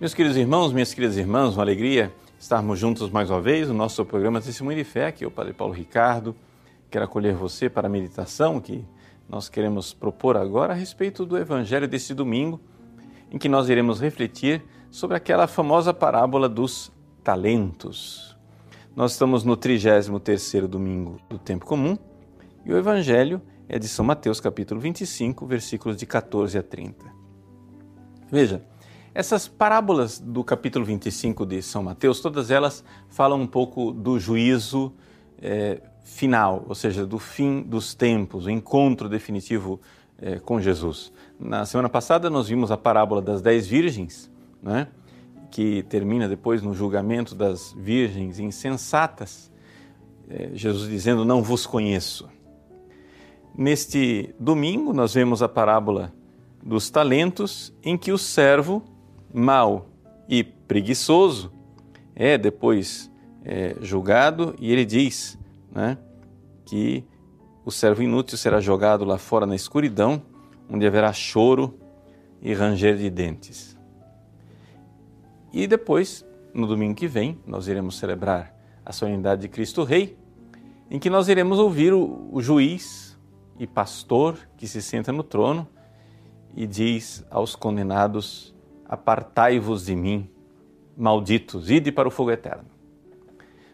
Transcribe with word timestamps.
Meus 0.00 0.14
queridos 0.14 0.36
irmãos, 0.36 0.72
minhas 0.72 0.94
queridas 0.94 1.16
irmãs, 1.16 1.54
uma 1.54 1.62
alegria 1.64 2.14
estarmos 2.38 2.78
juntos 2.78 3.10
mais 3.10 3.30
uma 3.30 3.40
vez 3.40 3.66
no 3.66 3.74
nosso 3.74 4.04
programa 4.04 4.40
Testemunho 4.40 4.78
de 4.78 4.84
Fé, 4.84 5.06
aqui 5.06 5.24
é 5.24 5.26
o 5.26 5.30
Padre 5.30 5.52
Paulo 5.52 5.74
Ricardo. 5.74 6.36
Quero 6.88 7.04
acolher 7.04 7.34
você 7.34 7.68
para 7.68 7.88
a 7.88 7.90
meditação 7.90 8.60
que 8.60 8.84
nós 9.28 9.48
queremos 9.48 9.92
propor 9.92 10.36
agora 10.36 10.72
a 10.72 10.76
respeito 10.76 11.26
do 11.26 11.36
Evangelho 11.36 11.88
deste 11.88 12.14
domingo, 12.14 12.60
em 13.28 13.38
que 13.38 13.48
nós 13.48 13.68
iremos 13.68 14.00
refletir 14.00 14.62
sobre 14.88 15.16
aquela 15.16 15.48
famosa 15.48 15.92
parábola 15.92 16.48
dos 16.48 16.92
talentos. 17.24 18.36
Nós 18.94 19.10
estamos 19.10 19.42
no 19.42 19.56
33º 19.56 20.68
domingo 20.68 21.18
do 21.28 21.40
tempo 21.40 21.66
comum 21.66 21.98
e 22.64 22.72
o 22.72 22.78
Evangelho 22.78 23.42
é 23.68 23.80
de 23.80 23.88
São 23.88 24.04
Mateus, 24.04 24.38
capítulo 24.38 24.80
25, 24.80 25.44
versículos 25.44 25.96
de 25.96 26.06
14 26.06 26.56
a 26.56 26.62
30. 26.62 27.04
Veja, 28.30 28.62
essas 29.18 29.48
parábolas 29.48 30.20
do 30.20 30.44
capítulo 30.44 30.84
25 30.84 31.44
de 31.44 31.60
São 31.60 31.82
Mateus, 31.82 32.20
todas 32.20 32.52
elas 32.52 32.84
falam 33.08 33.40
um 33.40 33.48
pouco 33.48 33.90
do 33.90 34.16
juízo 34.16 34.92
é, 35.42 35.80
final, 36.04 36.64
ou 36.68 36.74
seja, 36.76 37.04
do 37.04 37.18
fim 37.18 37.60
dos 37.60 37.94
tempos, 37.94 38.46
o 38.46 38.50
encontro 38.50 39.08
definitivo 39.08 39.80
é, 40.22 40.38
com 40.38 40.60
Jesus. 40.60 41.12
Na 41.36 41.66
semana 41.66 41.88
passada 41.88 42.30
nós 42.30 42.46
vimos 42.46 42.70
a 42.70 42.76
parábola 42.76 43.20
das 43.20 43.42
dez 43.42 43.66
virgens, 43.66 44.30
né, 44.62 44.86
que 45.50 45.82
termina 45.88 46.28
depois 46.28 46.62
no 46.62 46.72
julgamento 46.72 47.34
das 47.34 47.74
virgens 47.76 48.38
insensatas, 48.38 49.50
é, 50.30 50.50
Jesus 50.54 50.88
dizendo: 50.88 51.24
Não 51.24 51.42
vos 51.42 51.66
conheço. 51.66 52.28
Neste 53.52 54.32
domingo 54.38 54.92
nós 54.92 55.12
vemos 55.12 55.42
a 55.42 55.48
parábola 55.48 56.12
dos 56.62 56.88
talentos, 56.88 57.74
em 57.82 57.98
que 57.98 58.12
o 58.12 58.18
servo 58.18 58.96
mau 59.32 59.88
e 60.28 60.42
preguiçoso 60.42 61.52
é 62.14 62.36
depois 62.36 63.10
é, 63.44 63.76
julgado 63.80 64.54
e 64.58 64.72
ele 64.72 64.84
diz 64.84 65.38
né, 65.70 65.96
que 66.64 67.04
o 67.64 67.70
servo 67.70 68.02
inútil 68.02 68.36
será 68.36 68.60
jogado 68.60 69.04
lá 69.04 69.18
fora 69.18 69.46
na 69.46 69.54
escuridão, 69.54 70.22
onde 70.70 70.86
haverá 70.86 71.12
choro 71.12 71.78
e 72.40 72.54
ranger 72.54 72.96
de 72.96 73.10
dentes. 73.10 73.78
E 75.52 75.66
depois, 75.66 76.24
no 76.52 76.66
domingo 76.66 76.94
que 76.94 77.06
vem, 77.06 77.38
nós 77.46 77.68
iremos 77.68 77.98
celebrar 77.98 78.54
a 78.84 78.92
solenidade 78.92 79.42
de 79.42 79.48
Cristo 79.48 79.84
Rei, 79.84 80.16
em 80.90 80.98
que 80.98 81.10
nós 81.10 81.28
iremos 81.28 81.58
ouvir 81.58 81.92
o, 81.92 82.28
o 82.32 82.40
juiz 82.40 83.18
e 83.58 83.66
pastor 83.66 84.38
que 84.56 84.66
se 84.66 84.80
senta 84.80 85.12
no 85.12 85.22
trono 85.22 85.68
e 86.56 86.66
diz 86.66 87.24
aos 87.30 87.54
condenados 87.54 88.54
apartai-vos 88.88 89.86
de 89.86 89.94
mim, 89.94 90.28
malditos, 90.96 91.70
ide 91.70 91.92
para 91.92 92.08
o 92.08 92.10
fogo 92.10 92.30
eterno. 92.30 92.64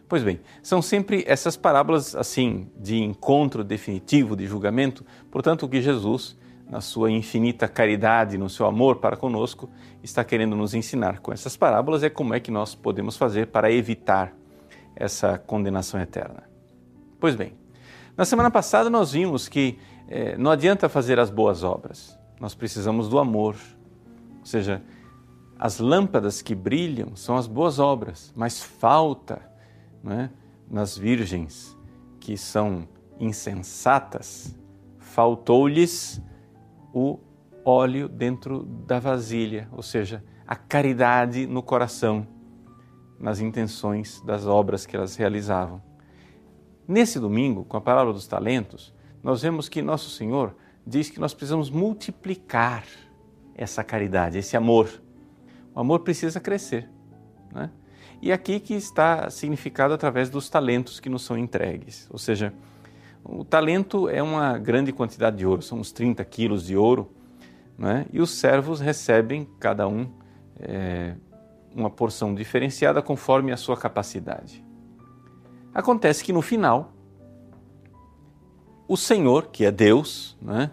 Pois 0.07 0.21
bem, 0.21 0.39
são 0.61 0.81
sempre 0.81 1.23
essas 1.25 1.57
parábolas 1.57 2.15
assim 2.15 2.69
de 2.77 3.01
encontro 3.01 3.63
definitivo, 3.63 4.35
de 4.35 4.45
julgamento, 4.45 5.03
portanto, 5.31 5.63
o 5.65 5.69
que 5.69 5.81
Jesus, 5.81 6.37
na 6.69 6.79
sua 6.79 7.09
infinita 7.09 7.67
caridade, 7.67 8.37
no 8.37 8.49
seu 8.49 8.67
amor 8.67 8.97
para 8.97 9.17
conosco, 9.17 9.69
está 10.03 10.23
querendo 10.23 10.55
nos 10.55 10.75
ensinar 10.75 11.19
com 11.19 11.33
essas 11.33 11.57
parábolas 11.57 12.03
é 12.03 12.09
como 12.09 12.33
é 12.35 12.39
que 12.39 12.51
nós 12.51 12.75
podemos 12.75 13.17
fazer 13.17 13.47
para 13.47 13.71
evitar 13.71 14.33
essa 14.95 15.39
condenação 15.39 15.99
eterna. 15.99 16.43
Pois 17.19 17.35
bem, 17.35 17.53
na 18.15 18.25
semana 18.25 18.51
passada 18.51 18.89
nós 18.89 19.11
vimos 19.11 19.49
que 19.49 19.79
eh, 20.07 20.37
não 20.37 20.51
adianta 20.51 20.87
fazer 20.87 21.19
as 21.19 21.31
boas 21.31 21.63
obras, 21.63 22.17
nós 22.39 22.53
precisamos 22.53 23.09
do 23.09 23.17
amor, 23.17 23.55
ou 24.39 24.45
seja, 24.45 24.83
as 25.57 25.79
lâmpadas 25.79 26.41
que 26.41 26.53
brilham 26.53 27.15
são 27.15 27.37
as 27.37 27.47
boas 27.47 27.79
obras, 27.79 28.33
mas 28.35 28.61
falta 28.61 29.41
é, 30.05 30.29
nas 30.69 30.97
virgens 30.97 31.77
que 32.19 32.35
são 32.37 32.87
insensatas, 33.19 34.55
faltou-lhes 34.97 36.21
o 36.93 37.19
óleo 37.63 38.09
dentro 38.09 38.63
da 38.65 38.99
vasilha, 38.99 39.69
ou 39.71 39.81
seja, 39.81 40.23
a 40.45 40.55
caridade 40.55 41.47
no 41.47 41.63
coração, 41.63 42.27
nas 43.19 43.39
intenções 43.39 44.21
das 44.21 44.45
obras 44.45 44.85
que 44.85 44.95
elas 44.95 45.15
realizavam. 45.15 45.81
Nesse 46.87 47.19
domingo, 47.19 47.63
com 47.63 47.77
a 47.77 47.81
palavra 47.81 48.13
dos 48.13 48.27
talentos, 48.27 48.93
nós 49.23 49.41
vemos 49.41 49.69
que 49.69 49.81
Nosso 49.81 50.09
Senhor 50.09 50.55
diz 50.85 51.09
que 51.09 51.19
nós 51.19 51.33
precisamos 51.33 51.69
multiplicar 51.69 52.83
essa 53.55 53.83
caridade, 53.83 54.37
esse 54.37 54.55
amor 54.55 55.01
o 55.75 55.79
amor 55.81 55.99
precisa 55.99 56.39
crescer. 56.39 56.89
Né? 57.53 57.69
E 58.21 58.31
aqui 58.31 58.59
que 58.61 58.73
está 58.73 59.29
significado 59.29 59.93
através 59.93 60.29
dos 60.29 60.49
talentos 60.49 61.01
que 61.01 61.09
nos 61.09 61.23
são 61.23 61.37
entregues. 61.37 62.07
Ou 62.09 62.17
seja, 62.17 62.53
o 63.23 63.43
talento 63.43 64.07
é 64.07 64.23
uma 64.23 64.57
grande 64.57 64.93
quantidade 64.93 65.37
de 65.37 65.45
ouro, 65.45 65.61
são 65.61 65.79
uns 65.79 65.91
30 65.91 66.23
quilos 66.23 66.65
de 66.65 66.77
ouro, 66.77 67.11
né? 67.77 68.05
e 68.13 68.21
os 68.21 68.31
servos 68.31 68.79
recebem, 68.79 69.47
cada 69.59 69.85
um, 69.87 70.09
é, 70.59 71.15
uma 71.75 71.89
porção 71.89 72.33
diferenciada 72.33 73.01
conforme 73.01 73.51
a 73.51 73.57
sua 73.57 73.75
capacidade. 73.75 74.63
Acontece 75.73 76.23
que 76.23 76.31
no 76.31 76.41
final, 76.41 76.93
o 78.87 78.95
Senhor, 78.95 79.47
que 79.47 79.65
é 79.65 79.71
Deus, 79.71 80.37
né? 80.41 80.71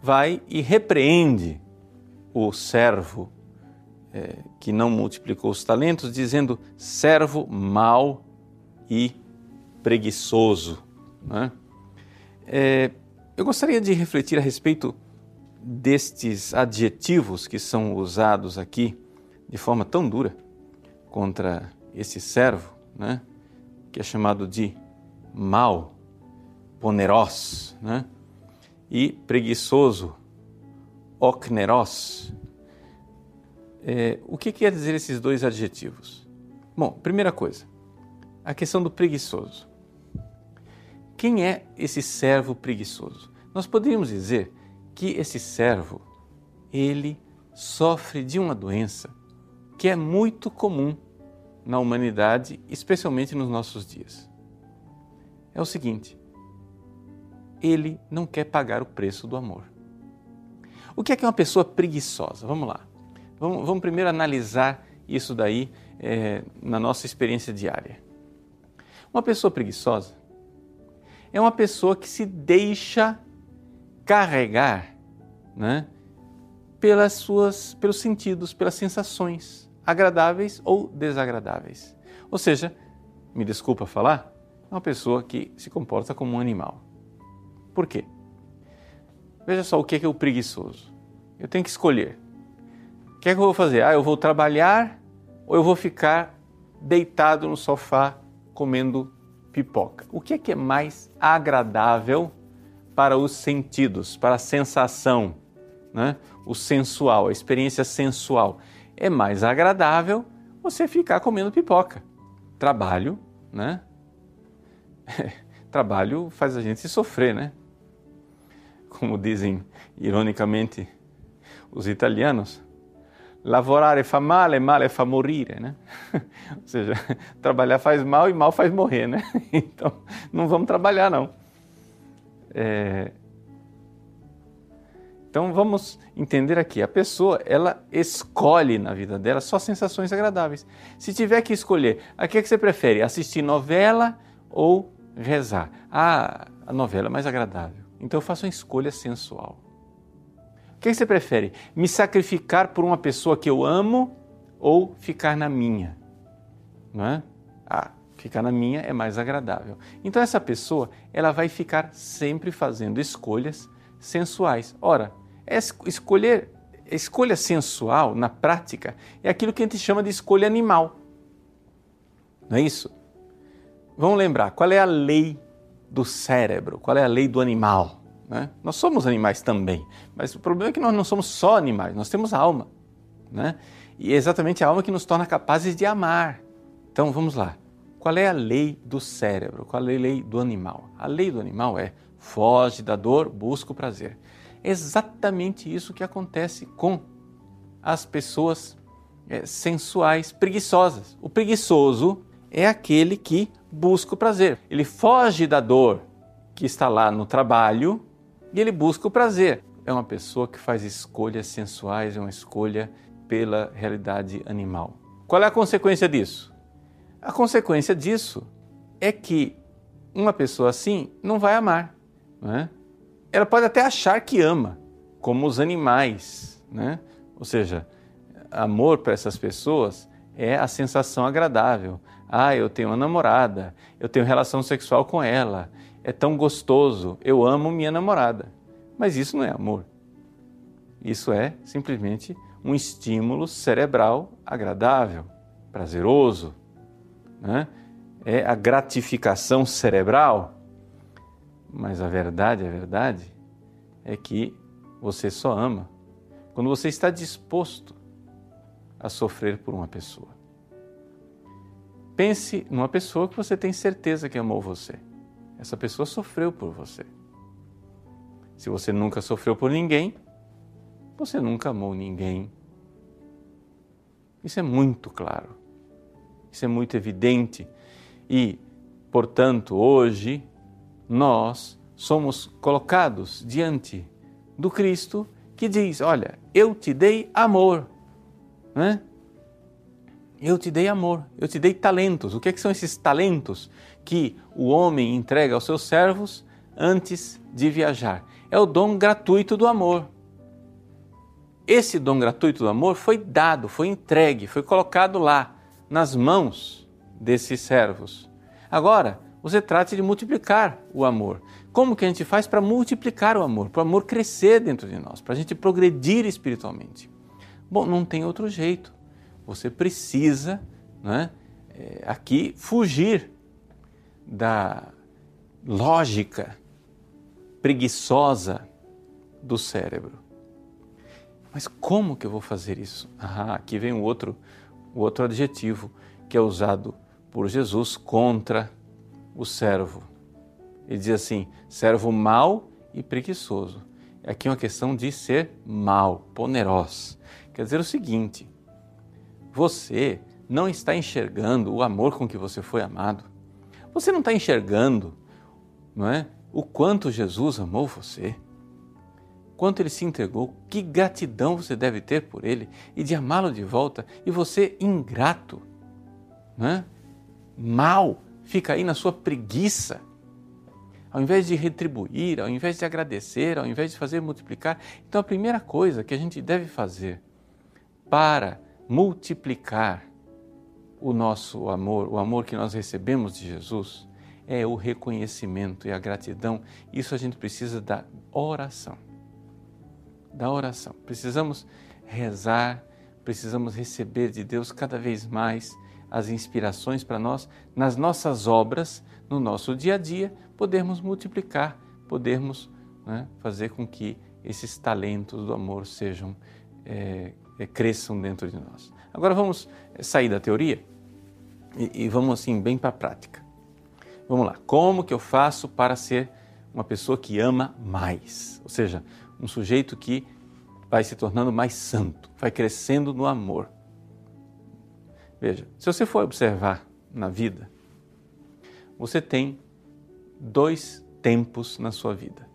vai 0.00 0.40
e 0.48 0.62
repreende 0.62 1.60
o 2.38 2.52
servo 2.52 3.32
é, 4.12 4.36
que 4.60 4.70
não 4.70 4.90
multiplicou 4.90 5.50
os 5.50 5.64
talentos, 5.64 6.12
dizendo 6.12 6.58
servo 6.76 7.46
mau 7.46 8.26
e 8.90 9.16
preguiçoso. 9.82 10.82
Né? 11.22 11.50
É, 12.46 12.90
eu 13.38 13.44
gostaria 13.44 13.80
de 13.80 13.94
refletir 13.94 14.38
a 14.38 14.42
respeito 14.42 14.94
destes 15.62 16.52
adjetivos 16.52 17.46
que 17.48 17.58
são 17.58 17.94
usados 17.94 18.58
aqui 18.58 18.98
de 19.48 19.56
forma 19.56 19.86
tão 19.86 20.06
dura 20.06 20.36
contra 21.10 21.72
esse 21.94 22.20
servo, 22.20 22.70
né? 22.94 23.22
que 23.90 23.98
é 23.98 24.02
chamado 24.02 24.46
de 24.46 24.76
mau, 25.32 25.94
poneros, 26.80 27.74
né? 27.80 28.04
e 28.90 29.12
preguiçoso, 29.26 30.14
okneros. 31.18 32.32
É, 33.82 34.18
o 34.26 34.36
que 34.36 34.52
quer 34.52 34.72
dizer 34.72 34.94
esses 34.94 35.20
dois 35.20 35.44
adjetivos? 35.44 36.28
Bom, 36.76 36.92
primeira 36.92 37.32
coisa, 37.32 37.66
a 38.44 38.52
questão 38.52 38.82
do 38.82 38.90
preguiçoso. 38.90 39.68
Quem 41.16 41.44
é 41.44 41.66
esse 41.76 42.02
servo 42.02 42.54
preguiçoso? 42.54 43.32
Nós 43.54 43.66
poderíamos 43.66 44.08
dizer 44.08 44.52
que 44.94 45.12
esse 45.12 45.38
servo, 45.38 46.00
ele 46.72 47.18
sofre 47.54 48.22
de 48.22 48.38
uma 48.38 48.54
doença 48.54 49.08
que 49.78 49.88
é 49.88 49.96
muito 49.96 50.50
comum 50.50 50.96
na 51.64 51.78
humanidade, 51.78 52.60
especialmente 52.68 53.34
nos 53.34 53.48
nossos 53.48 53.86
dias. 53.86 54.28
É 55.54 55.60
o 55.60 55.64
seguinte: 55.64 56.18
ele 57.62 57.98
não 58.10 58.26
quer 58.26 58.44
pagar 58.44 58.82
o 58.82 58.86
preço 58.86 59.26
do 59.26 59.36
amor. 59.36 59.75
O 60.96 61.04
que 61.04 61.12
é 61.12 61.16
que 61.16 61.24
é 61.24 61.28
uma 61.28 61.32
pessoa 61.32 61.62
preguiçosa? 61.62 62.46
Vamos 62.46 62.66
lá. 62.66 62.80
Vamos, 63.38 63.66
vamos 63.66 63.80
primeiro 63.82 64.08
analisar 64.08 64.84
isso 65.06 65.34
daí 65.34 65.70
é, 66.00 66.42
na 66.62 66.80
nossa 66.80 67.04
experiência 67.04 67.52
diária. 67.52 68.02
Uma 69.12 69.22
pessoa 69.22 69.50
preguiçosa 69.50 70.14
é 71.32 71.40
uma 71.40 71.52
pessoa 71.52 71.94
que 71.94 72.08
se 72.08 72.24
deixa 72.24 73.20
carregar 74.06 74.96
né, 75.54 75.86
pelas 76.80 77.12
suas, 77.12 77.74
pelos 77.74 78.00
sentidos, 78.00 78.54
pelas 78.54 78.74
sensações, 78.74 79.70
agradáveis 79.84 80.62
ou 80.64 80.88
desagradáveis. 80.88 81.94
Ou 82.30 82.38
seja, 82.38 82.74
me 83.34 83.44
desculpa 83.44 83.84
falar, 83.84 84.32
é 84.70 84.74
uma 84.74 84.80
pessoa 84.80 85.22
que 85.22 85.52
se 85.56 85.68
comporta 85.68 86.14
como 86.14 86.36
um 86.36 86.40
animal. 86.40 86.82
Por 87.74 87.86
quê? 87.86 88.04
Veja 89.46 89.62
só 89.62 89.78
o 89.78 89.84
que 89.84 90.04
é 90.04 90.08
o 90.08 90.14
preguiçoso. 90.14 90.92
Eu 91.38 91.46
tenho 91.46 91.62
que 91.62 91.70
escolher. 91.70 92.18
O 93.16 93.20
que 93.20 93.28
é 93.28 93.34
que 93.34 93.40
eu 93.40 93.44
vou 93.44 93.54
fazer? 93.54 93.82
Ah, 93.82 93.92
eu 93.92 94.02
vou 94.02 94.16
trabalhar 94.16 95.00
ou 95.46 95.54
eu 95.54 95.62
vou 95.62 95.76
ficar 95.76 96.34
deitado 96.80 97.48
no 97.48 97.56
sofá 97.56 98.18
comendo 98.52 99.12
pipoca? 99.52 100.04
O 100.10 100.20
que 100.20 100.34
é 100.34 100.38
que 100.38 100.52
é 100.52 100.54
mais 100.54 101.12
agradável 101.20 102.32
para 102.94 103.16
os 103.16 103.32
sentidos, 103.32 104.16
para 104.16 104.34
a 104.34 104.38
sensação, 104.38 105.36
né? 105.92 106.16
o 106.44 106.54
sensual, 106.54 107.28
a 107.28 107.32
experiência 107.32 107.84
sensual? 107.84 108.58
É 108.96 109.08
mais 109.08 109.44
agradável 109.44 110.24
você 110.62 110.88
ficar 110.88 111.20
comendo 111.20 111.52
pipoca. 111.52 112.02
Trabalho, 112.58 113.18
né? 113.52 113.82
Trabalho 115.70 116.30
faz 116.30 116.56
a 116.56 116.62
gente 116.62 116.88
sofrer, 116.88 117.34
né? 117.34 117.52
Como 118.98 119.18
dizem 119.18 119.62
ironicamente 119.98 120.88
os 121.70 121.86
italianos, 121.86 122.62
lavorare 123.44 124.02
fa 124.02 124.18
male, 124.18 124.58
male 124.58 124.88
fa 124.88 125.04
morire, 125.04 125.60
né? 125.60 125.74
Ou 126.56 126.66
seja, 126.66 126.94
trabalhar 127.40 127.78
faz 127.78 128.02
mal 128.02 128.28
e 128.28 128.32
mal 128.32 128.50
faz 128.50 128.72
morrer, 128.72 129.06
né? 129.06 129.22
Então, 129.52 129.92
não 130.32 130.48
vamos 130.48 130.66
trabalhar, 130.66 131.10
não. 131.10 131.30
É... 132.54 133.12
Então, 135.28 135.52
vamos 135.52 135.98
entender 136.16 136.58
aqui. 136.58 136.80
A 136.80 136.88
pessoa, 136.88 137.38
ela 137.44 137.84
escolhe 137.92 138.78
na 138.78 138.94
vida 138.94 139.18
dela 139.18 139.40
só 139.40 139.58
sensações 139.58 140.10
agradáveis. 140.10 140.66
Se 140.98 141.12
tiver 141.12 141.42
que 141.42 141.52
escolher, 141.52 142.00
a 142.16 142.26
que, 142.26 142.38
é 142.38 142.42
que 142.42 142.48
você 142.48 142.56
prefere? 142.56 143.02
Assistir 143.02 143.42
novela 143.42 144.18
ou 144.48 144.90
rezar? 145.14 145.70
Ah, 145.92 146.46
a 146.66 146.72
novela 146.72 147.08
é 147.08 147.10
mais 147.10 147.26
agradável. 147.26 147.85
Então, 148.00 148.18
eu 148.18 148.22
faço 148.22 148.46
uma 148.46 148.50
escolha 148.50 148.90
sensual. 148.90 149.58
O 150.76 150.78
que 150.80 150.92
você 150.92 151.06
prefere? 151.06 151.52
Me 151.74 151.88
sacrificar 151.88 152.68
por 152.68 152.84
uma 152.84 152.98
pessoa 152.98 153.36
que 153.36 153.48
eu 153.48 153.64
amo 153.64 154.16
ou 154.58 154.94
ficar 154.96 155.36
na 155.36 155.48
minha? 155.48 155.96
Não 156.92 157.04
é? 157.04 157.22
Ah, 157.66 157.90
ficar 158.16 158.42
na 158.42 158.52
minha 158.52 158.80
é 158.80 158.92
mais 158.92 159.18
agradável. 159.18 159.78
Então 160.04 160.22
essa 160.22 160.40
pessoa, 160.40 160.90
ela 161.12 161.32
vai 161.32 161.48
ficar 161.48 161.90
sempre 161.92 162.50
fazendo 162.50 163.00
escolhas 163.00 163.68
sensuais. 163.98 164.76
Ora, 164.80 165.12
escolher 165.86 166.50
escolha 166.90 167.36
sensual 167.36 168.14
na 168.14 168.28
prática 168.28 168.94
é 169.22 169.28
aquilo 169.28 169.52
que 169.52 169.62
a 169.62 169.66
gente 169.66 169.78
chama 169.78 170.02
de 170.02 170.10
escolha 170.10 170.46
animal. 170.46 170.96
Não 172.48 172.58
é 172.58 172.60
isso? 172.60 172.90
Vamos 173.98 174.18
lembrar, 174.18 174.50
qual 174.52 174.70
é 174.70 174.78
a 174.78 174.84
lei 174.84 175.38
do 175.90 176.04
cérebro? 176.04 176.78
Qual 176.78 176.96
é 176.96 177.04
a 177.04 177.08
lei 177.08 177.28
do 177.28 177.40
animal? 177.40 178.02
Né? 178.28 178.50
Nós 178.62 178.76
somos 178.76 179.06
animais 179.06 179.40
também, 179.40 179.86
mas 180.14 180.34
o 180.34 180.40
problema 180.40 180.70
é 180.70 180.72
que 180.72 180.80
nós 180.80 180.92
não 180.92 181.04
somos 181.04 181.26
só 181.26 181.56
animais, 181.56 181.94
nós 181.94 182.08
temos 182.08 182.34
alma. 182.34 182.68
Né? 183.30 183.56
E 183.98 184.12
é 184.12 184.16
exatamente 184.16 184.64
a 184.64 184.68
alma 184.68 184.82
que 184.82 184.90
nos 184.90 185.04
torna 185.04 185.26
capazes 185.26 185.74
de 185.76 185.86
amar. 185.86 186.40
Então 186.90 187.12
vamos 187.12 187.34
lá. 187.34 187.56
Qual 187.98 188.16
é 188.16 188.28
a 188.28 188.32
lei 188.32 188.78
do 188.84 189.00
cérebro? 189.00 189.64
Qual 189.64 189.82
é 189.88 189.96
a 189.96 189.98
lei 189.98 190.22
do 190.22 190.38
animal? 190.38 190.90
A 190.98 191.06
lei 191.06 191.30
do 191.30 191.40
animal 191.40 191.78
é 191.78 191.92
foge 192.18 192.82
da 192.82 192.96
dor, 192.96 193.28
busca 193.28 193.72
o 193.72 193.74
prazer. 193.74 194.18
É 194.62 194.70
exatamente 194.70 195.72
isso 195.72 195.94
que 195.94 196.02
acontece 196.02 196.66
com 196.66 197.00
as 197.82 198.04
pessoas 198.04 198.76
é, 199.28 199.46
sensuais, 199.46 200.32
preguiçosas. 200.32 201.16
O 201.20 201.28
preguiçoso 201.28 202.22
é 202.50 202.66
aquele 202.66 203.16
que 203.16 203.50
busca 203.76 204.14
o 204.14 204.16
prazer. 204.16 204.58
Ele 204.70 204.84
foge 204.84 205.46
da 205.46 205.60
dor 205.60 206.00
que 206.54 206.64
está 206.64 206.88
lá 206.88 207.10
no 207.10 207.26
trabalho 207.26 208.04
e 208.52 208.60
ele 208.60 208.72
busca 208.72 209.06
o 209.06 209.10
prazer. 209.10 209.62
É 209.84 209.92
uma 209.92 210.02
pessoa 210.02 210.48
que 210.48 210.58
faz 210.58 210.82
escolhas 210.82 211.46
sensuais, 211.46 212.16
é 212.16 212.20
uma 212.20 212.30
escolha 212.30 212.90
pela 213.28 213.70
realidade 213.74 214.42
animal. 214.46 214.94
Qual 215.26 215.42
é 215.42 215.46
a 215.46 215.50
consequência 215.50 216.08
disso? 216.08 216.54
A 217.20 217.30
consequência 217.32 217.94
disso 217.94 218.46
é 219.00 219.12
que 219.12 219.56
uma 220.14 220.32
pessoa 220.32 220.70
assim 220.70 221.10
não 221.22 221.38
vai 221.38 221.54
amar. 221.54 221.94
Não 222.40 222.54
é? 222.54 222.70
Ela 223.30 223.44
pode 223.44 223.66
até 223.66 223.82
achar 223.82 224.18
que 224.22 224.40
ama, 224.40 224.78
como 225.20 225.46
os 225.46 225.60
animais. 225.60 226.64
Né? 226.72 226.98
Ou 227.38 227.44
seja, 227.44 227.86
amor 228.50 228.98
para 228.98 229.12
essas 229.12 229.36
pessoas 229.36 230.08
é 230.34 230.56
a 230.56 230.66
sensação 230.66 231.26
agradável. 231.26 232.00
Ah, 232.28 232.54
eu 232.56 232.68
tenho 232.68 232.88
uma 232.88 232.96
namorada, 232.96 233.74
eu 234.00 234.08
tenho 234.08 234.24
relação 234.24 234.62
sexual 234.62 235.04
com 235.04 235.22
ela, 235.22 235.70
é 236.02 236.12
tão 236.12 236.36
gostoso, 236.36 237.18
eu 237.22 237.44
amo 237.44 237.70
minha 237.70 237.90
namorada. 237.90 238.52
Mas 238.98 239.16
isso 239.16 239.36
não 239.36 239.44
é 239.44 239.50
amor. 239.50 239.84
Isso 241.02 241.32
é 241.32 241.54
simplesmente 241.64 242.36
um 242.64 242.74
estímulo 242.74 243.46
cerebral 243.46 244.32
agradável, 244.44 245.24
prazeroso. 245.70 246.54
Né? 247.40 247.68
É 248.24 248.44
a 248.44 248.54
gratificação 248.54 249.64
cerebral. 249.64 250.54
Mas 251.72 252.00
a 252.00 252.08
verdade, 252.08 252.66
a 252.66 252.70
verdade 252.70 253.32
é 254.04 254.16
que 254.16 254.54
você 255.00 255.30
só 255.30 255.52
ama 255.52 255.88
quando 256.54 256.70
você 256.70 256.88
está 256.88 257.10
disposto 257.10 257.94
a 258.98 259.08
sofrer 259.08 259.58
por 259.58 259.74
uma 259.74 259.86
pessoa. 259.86 260.28
Pense 262.16 262.66
numa 262.70 262.88
pessoa 262.88 263.28
que 263.28 263.36
você 263.36 263.56
tem 263.56 263.72
certeza 263.72 264.28
que 264.28 264.38
amou 264.38 264.60
você. 264.60 264.98
Essa 265.58 265.76
pessoa 265.76 266.06
sofreu 266.06 266.50
por 266.50 266.72
você. 266.72 267.04
Se 268.56 268.70
você 268.70 268.90
nunca 268.90 269.20
sofreu 269.20 269.54
por 269.54 269.70
ninguém, 269.70 270.14
você 271.16 271.40
nunca 271.40 271.70
amou 271.70 271.94
ninguém. 271.94 272.50
Isso 274.42 274.58
é 274.58 274.62
muito 274.62 275.10
claro. 275.10 275.56
Isso 276.50 276.64
é 276.64 276.68
muito 276.68 276.96
evidente. 276.96 277.68
E, 278.30 278.58
portanto, 279.10 279.76
hoje 279.76 280.42
nós 281.06 281.78
somos 281.94 282.46
colocados 282.60 283.44
diante 283.46 284.06
do 284.58 284.70
Cristo 284.70 285.28
que 285.54 285.68
diz: 285.68 286.00
Olha, 286.00 286.38
eu 286.54 286.74
te 286.74 286.94
dei 286.94 287.30
amor. 287.34 287.86
Né? 288.74 289.02
Eu 290.40 290.58
te 290.58 290.70
dei 290.70 290.86
amor, 290.86 291.24
eu 291.38 291.48
te 291.48 291.58
dei 291.58 291.72
talentos. 291.72 292.34
O 292.34 292.40
que, 292.40 292.50
é 292.50 292.52
que 292.52 292.60
são 292.60 292.70
esses 292.70 292.96
talentos 292.96 293.70
que 294.04 294.36
o 294.54 294.68
homem 294.68 295.14
entrega 295.16 295.54
aos 295.54 295.64
seus 295.64 295.82
servos 295.82 296.44
antes 296.76 297.40
de 297.54 297.70
viajar? 297.70 298.24
É 298.50 298.58
o 298.58 298.66
dom 298.66 298.98
gratuito 298.98 299.56
do 299.56 299.66
amor. 299.66 300.08
Esse 301.66 301.98
dom 301.98 302.18
gratuito 302.18 302.62
do 302.62 302.68
amor 302.68 302.96
foi 302.96 303.18
dado, 303.18 303.68
foi 303.68 303.88
entregue, 303.88 304.46
foi 304.46 304.62
colocado 304.62 305.18
lá, 305.18 305.56
nas 305.88 306.14
mãos 306.14 306.86
desses 307.18 307.60
servos. 307.60 308.28
Agora, 308.70 309.20
você 309.42 309.62
trata 309.62 309.96
de 309.96 310.02
multiplicar 310.02 310.78
o 310.92 311.04
amor. 311.04 311.40
Como 311.72 311.96
que 311.96 312.04
a 312.04 312.08
gente 312.08 312.24
faz 312.24 312.46
para 312.46 312.60
multiplicar 312.60 313.36
o 313.36 313.42
amor? 313.42 313.70
Para 313.70 313.80
o 313.80 313.86
amor 313.86 314.04
crescer 314.04 314.60
dentro 314.60 314.88
de 314.88 314.98
nós, 314.98 315.20
para 315.20 315.32
a 315.32 315.36
gente 315.36 315.54
progredir 315.54 316.26
espiritualmente? 316.26 317.10
Bom, 317.70 317.86
não 317.86 318.04
tem 318.04 318.24
outro 318.24 318.48
jeito 318.48 318.95
você 319.46 319.70
precisa 319.70 320.60
né, 321.02 321.30
é, 321.70 322.02
aqui 322.06 322.52
fugir 322.56 323.30
da 324.26 324.88
lógica 325.64 326.56
preguiçosa 327.62 328.68
do 329.42 329.56
cérebro. 329.56 330.18
Mas 331.52 331.68
como 331.68 332.16
que 332.16 332.26
eu 332.26 332.30
vou 332.30 332.40
fazer 332.40 332.78
isso? 332.78 333.08
Ah, 333.18 333.54
aqui 333.54 333.78
vem 333.78 333.92
o 333.92 334.02
outro, 334.02 334.36
o 334.94 335.00
outro 335.00 335.24
adjetivo 335.24 335.90
que 336.28 336.36
é 336.36 336.40
usado 336.40 336.94
por 337.30 337.48
Jesus 337.48 337.96
contra 337.96 338.70
o 339.34 339.44
servo. 339.44 340.02
Ele 340.88 340.98
diz 340.98 341.08
assim: 341.08 341.48
servo 341.68 342.10
mau 342.10 342.68
e 342.92 343.02
preguiçoso. 343.02 343.84
Aqui 344.26 344.48
é 344.48 344.50
uma 344.50 344.56
questão 344.56 344.96
de 344.96 345.10
ser 345.12 345.50
mau, 345.64 346.26
poneros. 346.34 347.18
Quer 347.54 347.64
dizer 347.64 347.80
o 347.80 347.84
seguinte: 347.84 348.48
você 349.56 350.20
não 350.46 350.68
está 350.68 350.94
enxergando 350.94 351.72
o 351.72 351.82
amor 351.82 352.18
com 352.18 352.28
que 352.28 352.36
você 352.36 352.60
foi 352.60 352.82
amado. 352.82 353.24
Você 353.94 354.12
não 354.12 354.18
está 354.18 354.30
enxergando, 354.30 355.14
não 355.94 356.06
é? 356.06 356.26
O 356.52 356.62
quanto 356.62 357.10
Jesus 357.10 357.58
amou 357.58 357.86
você. 357.86 358.36
Quanto 359.56 359.80
ele 359.80 359.88
se 359.88 360.04
entregou, 360.04 360.54
que 360.68 360.82
gratidão 360.82 361.56
você 361.56 361.74
deve 361.74 362.02
ter 362.02 362.24
por 362.28 362.44
ele 362.44 362.68
e 362.94 363.02
de 363.02 363.14
amá-lo 363.14 363.50
de 363.50 363.64
volta, 363.64 364.04
e 364.26 364.30
você 364.30 364.76
ingrato, 364.78 365.62
é? 366.60 366.84
mal, 367.56 368.20
fica 368.44 368.74
aí 368.74 368.84
na 368.84 368.92
sua 368.92 369.10
preguiça. 369.10 370.02
Ao 371.10 371.22
invés 371.22 371.46
de 371.46 371.54
retribuir, 371.54 372.40
ao 372.40 372.48
invés 372.50 372.78
de 372.78 372.84
agradecer, 372.84 373.58
ao 373.58 373.66
invés 373.66 373.92
de 373.92 373.96
fazer 373.96 374.20
multiplicar. 374.20 374.78
Então, 375.08 375.18
a 375.18 375.24
primeira 375.24 375.58
coisa 375.58 376.04
que 376.04 376.12
a 376.12 376.18
gente 376.18 376.42
deve 376.42 376.66
fazer 376.66 377.22
para 378.10 378.60
multiplicar 378.88 380.06
o 381.00 381.12
nosso 381.12 381.68
amor, 381.68 382.08
o 382.08 382.18
amor 382.18 382.44
que 382.44 382.56
nós 382.56 382.72
recebemos 382.74 383.36
de 383.36 383.46
Jesus, 383.46 384.08
é 384.46 384.66
o 384.66 384.74
reconhecimento 384.74 385.88
e 385.88 385.92
a 385.92 385.98
gratidão. 385.98 386.62
Isso 386.92 387.14
a 387.14 387.18
gente 387.18 387.36
precisa 387.36 387.80
da 387.80 388.04
oração. 388.32 388.96
Da 390.32 390.50
oração. 390.50 390.94
Precisamos 391.04 391.66
rezar, 392.04 392.84
precisamos 393.24 393.74
receber 393.74 394.30
de 394.30 394.44
Deus 394.44 394.70
cada 394.70 394.98
vez 394.98 395.26
mais 395.26 395.76
as 396.10 396.28
inspirações 396.28 397.02
para 397.02 397.18
nós, 397.18 397.48
nas 397.74 397.96
nossas 397.96 398.46
obras, 398.46 399.02
no 399.28 399.40
nosso 399.40 399.74
dia 399.74 399.94
a 399.94 399.98
dia, 399.98 400.32
podermos 400.56 401.00
multiplicar, 401.00 401.76
podermos 402.08 402.70
né, 403.04 403.26
fazer 403.40 403.70
com 403.70 403.86
que 403.86 404.16
esses 404.44 404.78
talentos 404.78 405.44
do 405.44 405.52
amor 405.52 405.86
sejam 405.86 406.36
é, 406.84 407.32
cresçam 407.64 408.20
dentro 408.20 408.50
de 408.50 408.56
nós. 408.56 408.92
Agora 409.14 409.32
vamos 409.34 409.68
é, 409.94 410.02
sair 410.02 410.28
da 410.28 410.40
teoria 410.40 410.84
e, 411.78 412.04
e 412.04 412.08
vamos 412.08 412.40
assim 412.40 412.60
bem 412.60 412.76
para 412.76 412.90
a 412.90 412.92
prática. 412.92 413.40
Vamos 414.28 414.46
lá, 414.46 414.56
como 414.66 415.04
que 415.04 415.14
eu 415.14 415.20
faço 415.20 415.68
para 415.68 415.94
ser 415.94 416.28
uma 416.74 416.82
pessoa 416.82 417.16
que 417.16 417.38
ama 417.38 417.76
mais? 417.78 418.60
Ou 418.64 418.68
seja, 418.68 419.04
um 419.40 419.46
sujeito 419.46 419.96
que 419.96 420.26
vai 420.90 421.04
se 421.04 421.14
tornando 421.14 421.52
mais 421.52 421.74
santo, 421.74 422.30
vai 422.36 422.50
crescendo 422.50 423.14
no 423.14 423.24
amor. 423.24 423.70
Veja, 425.40 425.68
se 425.78 425.86
você 425.86 426.04
for 426.04 426.24
observar 426.24 426.84
na 427.12 427.28
vida, 427.28 427.70
você 428.98 429.20
tem 429.20 429.58
dois 430.40 431.04
tempos 431.22 431.78
na 431.78 431.92
sua 431.92 432.14
vida. 432.14 432.48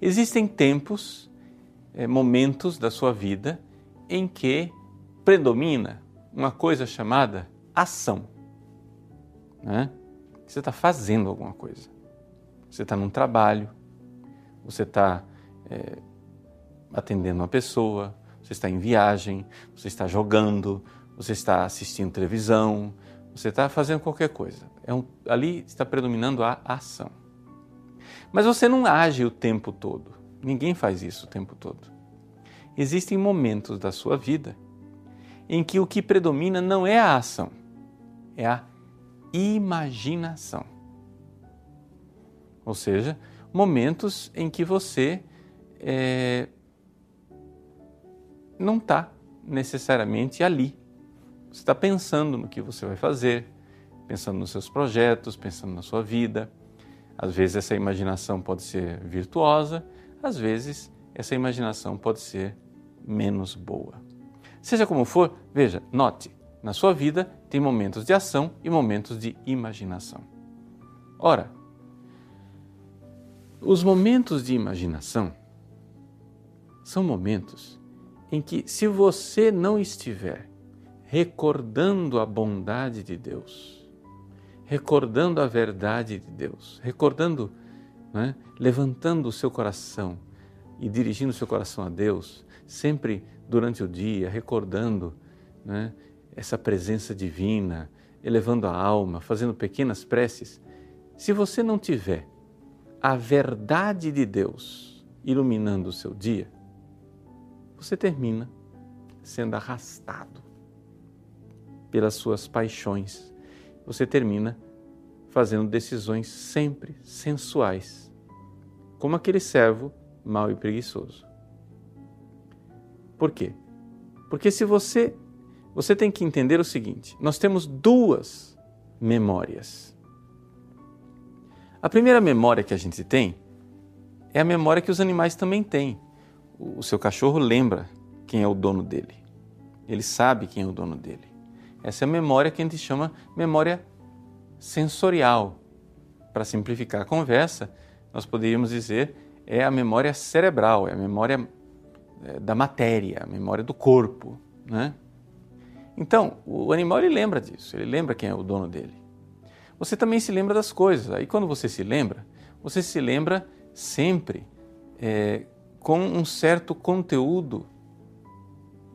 Existem 0.00 0.46
tempos, 0.46 1.30
é, 1.94 2.06
momentos 2.06 2.78
da 2.78 2.90
sua 2.90 3.12
vida 3.12 3.60
em 4.08 4.26
que 4.26 4.72
predomina 5.24 6.02
uma 6.32 6.50
coisa 6.50 6.86
chamada 6.86 7.48
ação. 7.74 8.28
Né? 9.62 9.90
Você 10.46 10.60
está 10.60 10.72
fazendo 10.72 11.28
alguma 11.28 11.52
coisa. 11.52 11.88
Você 12.70 12.82
está 12.82 12.96
num 12.96 13.10
trabalho, 13.10 13.68
você 14.64 14.82
está 14.82 15.24
é, 15.70 15.98
atendendo 16.92 17.40
uma 17.40 17.48
pessoa, 17.48 18.14
você 18.42 18.52
está 18.52 18.68
em 18.68 18.78
viagem, 18.78 19.46
você 19.74 19.88
está 19.88 20.06
jogando, 20.06 20.82
você 21.16 21.32
está 21.32 21.64
assistindo 21.64 22.12
televisão, 22.12 22.94
você 23.34 23.48
está 23.48 23.68
fazendo 23.68 24.00
qualquer 24.00 24.28
coisa. 24.28 24.66
É 24.84 24.92
um, 24.92 25.04
ali 25.28 25.64
está 25.66 25.84
predominando 25.84 26.42
a 26.42 26.60
ação. 26.64 27.10
Mas 28.32 28.46
você 28.46 28.68
não 28.68 28.86
age 28.86 29.24
o 29.24 29.30
tempo 29.30 29.72
todo. 29.72 30.12
Ninguém 30.42 30.74
faz 30.74 31.02
isso 31.02 31.26
o 31.26 31.28
tempo 31.28 31.54
todo. 31.54 31.97
Existem 32.80 33.18
momentos 33.18 33.76
da 33.76 33.90
sua 33.90 34.16
vida 34.16 34.56
em 35.48 35.64
que 35.64 35.80
o 35.80 35.86
que 35.86 36.00
predomina 36.00 36.60
não 36.60 36.86
é 36.86 36.96
a 36.96 37.16
ação, 37.16 37.50
é 38.36 38.46
a 38.46 38.64
imaginação. 39.32 40.64
Ou 42.64 42.76
seja, 42.76 43.18
momentos 43.52 44.30
em 44.32 44.48
que 44.48 44.64
você 44.64 45.24
é, 45.80 46.46
não 48.56 48.76
está 48.76 49.10
necessariamente 49.42 50.44
ali. 50.44 50.78
Você 51.50 51.62
está 51.62 51.74
pensando 51.74 52.38
no 52.38 52.46
que 52.46 52.60
você 52.60 52.86
vai 52.86 52.94
fazer, 52.94 53.44
pensando 54.06 54.38
nos 54.38 54.50
seus 54.50 54.68
projetos, 54.68 55.34
pensando 55.36 55.74
na 55.74 55.82
sua 55.82 56.00
vida. 56.00 56.48
Às 57.16 57.34
vezes 57.34 57.56
essa 57.56 57.74
imaginação 57.74 58.40
pode 58.40 58.62
ser 58.62 59.00
virtuosa, 59.00 59.84
às 60.22 60.36
vezes 60.36 60.92
essa 61.12 61.34
imaginação 61.34 61.98
pode 61.98 62.20
ser 62.20 62.54
menos 63.08 63.54
boa. 63.54 63.94
Seja 64.60 64.86
como 64.86 65.04
for, 65.04 65.34
veja, 65.54 65.82
note, 65.90 66.30
na 66.62 66.72
sua 66.72 66.92
vida 66.92 67.24
tem 67.48 67.60
momentos 67.60 68.04
de 68.04 68.12
ação 68.12 68.50
e 68.62 68.68
momentos 68.68 69.18
de 69.18 69.36
imaginação. 69.46 70.20
Ora, 71.18 71.50
os 73.60 73.82
momentos 73.82 74.44
de 74.44 74.54
imaginação 74.54 75.32
são 76.84 77.02
momentos 77.02 77.80
em 78.30 78.42
que, 78.42 78.64
se 78.66 78.86
você 78.86 79.50
não 79.50 79.78
estiver 79.78 80.48
recordando 81.04 82.20
a 82.20 82.26
bondade 82.26 83.02
de 83.02 83.16
Deus, 83.16 83.88
recordando 84.64 85.40
a 85.40 85.46
verdade 85.46 86.18
de 86.18 86.30
Deus, 86.30 86.78
recordando, 86.84 87.50
né, 88.12 88.34
levantando 88.58 89.26
o 89.28 89.32
seu 89.32 89.50
coração 89.50 90.18
e 90.78 90.88
dirigindo 90.88 91.30
o 91.30 91.34
seu 91.34 91.46
coração 91.46 91.84
a 91.84 91.88
Deus, 91.88 92.44
sempre 92.68 93.24
durante 93.48 93.82
o 93.82 93.88
dia, 93.88 94.28
recordando 94.28 95.14
né, 95.64 95.92
essa 96.36 96.58
presença 96.58 97.14
divina, 97.14 97.90
elevando 98.22 98.66
a 98.66 98.76
alma, 98.76 99.20
fazendo 99.20 99.54
pequenas 99.54 100.04
preces. 100.04 100.60
Se 101.16 101.32
você 101.32 101.62
não 101.62 101.78
tiver 101.78 102.28
a 103.00 103.16
verdade 103.16 104.12
de 104.12 104.24
Deus 104.26 105.04
iluminando 105.24 105.88
o 105.88 105.92
seu 105.92 106.14
dia, 106.14 106.50
você 107.76 107.96
termina 107.96 108.48
sendo 109.22 109.54
arrastado 109.54 110.42
pelas 111.90 112.14
suas 112.14 112.46
paixões. 112.46 113.34
Você 113.86 114.06
termina 114.06 114.58
fazendo 115.30 115.68
decisões 115.68 116.26
sempre 116.28 116.96
sensuais, 117.02 118.12
como 118.98 119.16
aquele 119.16 119.40
servo 119.40 119.92
mau 120.24 120.50
e 120.50 120.56
preguiçoso. 120.56 121.27
Por 123.18 123.30
quê? 123.32 123.52
Porque 124.30 124.50
se 124.50 124.64
você 124.64 125.14
você 125.74 125.94
tem 125.94 126.10
que 126.10 126.24
entender 126.24 126.58
o 126.58 126.64
seguinte: 126.64 127.16
nós 127.20 127.38
temos 127.38 127.66
duas 127.66 128.58
memórias. 129.00 129.96
A 131.80 131.88
primeira 131.88 132.20
memória 132.20 132.64
que 132.64 132.74
a 132.74 132.76
gente 132.76 133.04
tem 133.04 133.36
é 134.34 134.40
a 134.40 134.44
memória 134.44 134.82
que 134.82 134.90
os 134.90 135.00
animais 135.00 135.34
também 135.34 135.62
têm. 135.62 135.98
O 136.58 136.82
seu 136.82 136.98
cachorro 136.98 137.38
lembra 137.38 137.88
quem 138.26 138.42
é 138.42 138.48
o 138.48 138.54
dono 138.54 138.82
dele. 138.82 139.14
Ele 139.86 140.02
sabe 140.02 140.46
quem 140.46 140.64
é 140.64 140.66
o 140.66 140.72
dono 140.72 140.96
dele. 140.96 141.28
Essa 141.82 142.04
é 142.04 142.06
a 142.06 142.10
memória 142.10 142.50
que 142.50 142.60
a 142.60 142.64
gente 142.64 142.76
chama 142.76 143.12
memória 143.36 143.80
sensorial. 144.58 145.60
Para 146.32 146.44
simplificar 146.44 147.02
a 147.02 147.04
conversa, 147.04 147.72
nós 148.12 148.26
poderíamos 148.26 148.70
dizer 148.70 149.14
é 149.46 149.64
a 149.64 149.70
memória 149.70 150.12
cerebral, 150.12 150.88
é 150.88 150.92
a 150.92 150.96
memória 150.96 151.48
da 152.40 152.54
matéria, 152.54 153.22
a 153.22 153.26
memória 153.26 153.62
do 153.62 153.74
corpo, 153.74 154.38
né? 154.66 154.94
Então, 155.96 156.38
o 156.46 156.72
animal 156.72 156.98
ele 157.00 157.14
lembra 157.14 157.40
disso, 157.40 157.76
ele 157.76 157.84
lembra 157.84 158.14
quem 158.14 158.28
é 158.28 158.34
o 158.34 158.42
dono 158.42 158.68
dele. 158.68 158.94
Você 159.78 159.96
também 159.96 160.20
se 160.20 160.30
lembra 160.32 160.54
das 160.54 160.72
coisas. 160.72 161.10
Aí, 161.10 161.26
quando 161.26 161.46
você 161.46 161.68
se 161.68 161.82
lembra, 161.82 162.24
você 162.62 162.82
se 162.82 163.00
lembra 163.00 163.46
sempre 163.72 164.46
é, 164.98 165.42
com 165.80 166.00
um 166.00 166.24
certo 166.24 166.74
conteúdo 166.74 167.66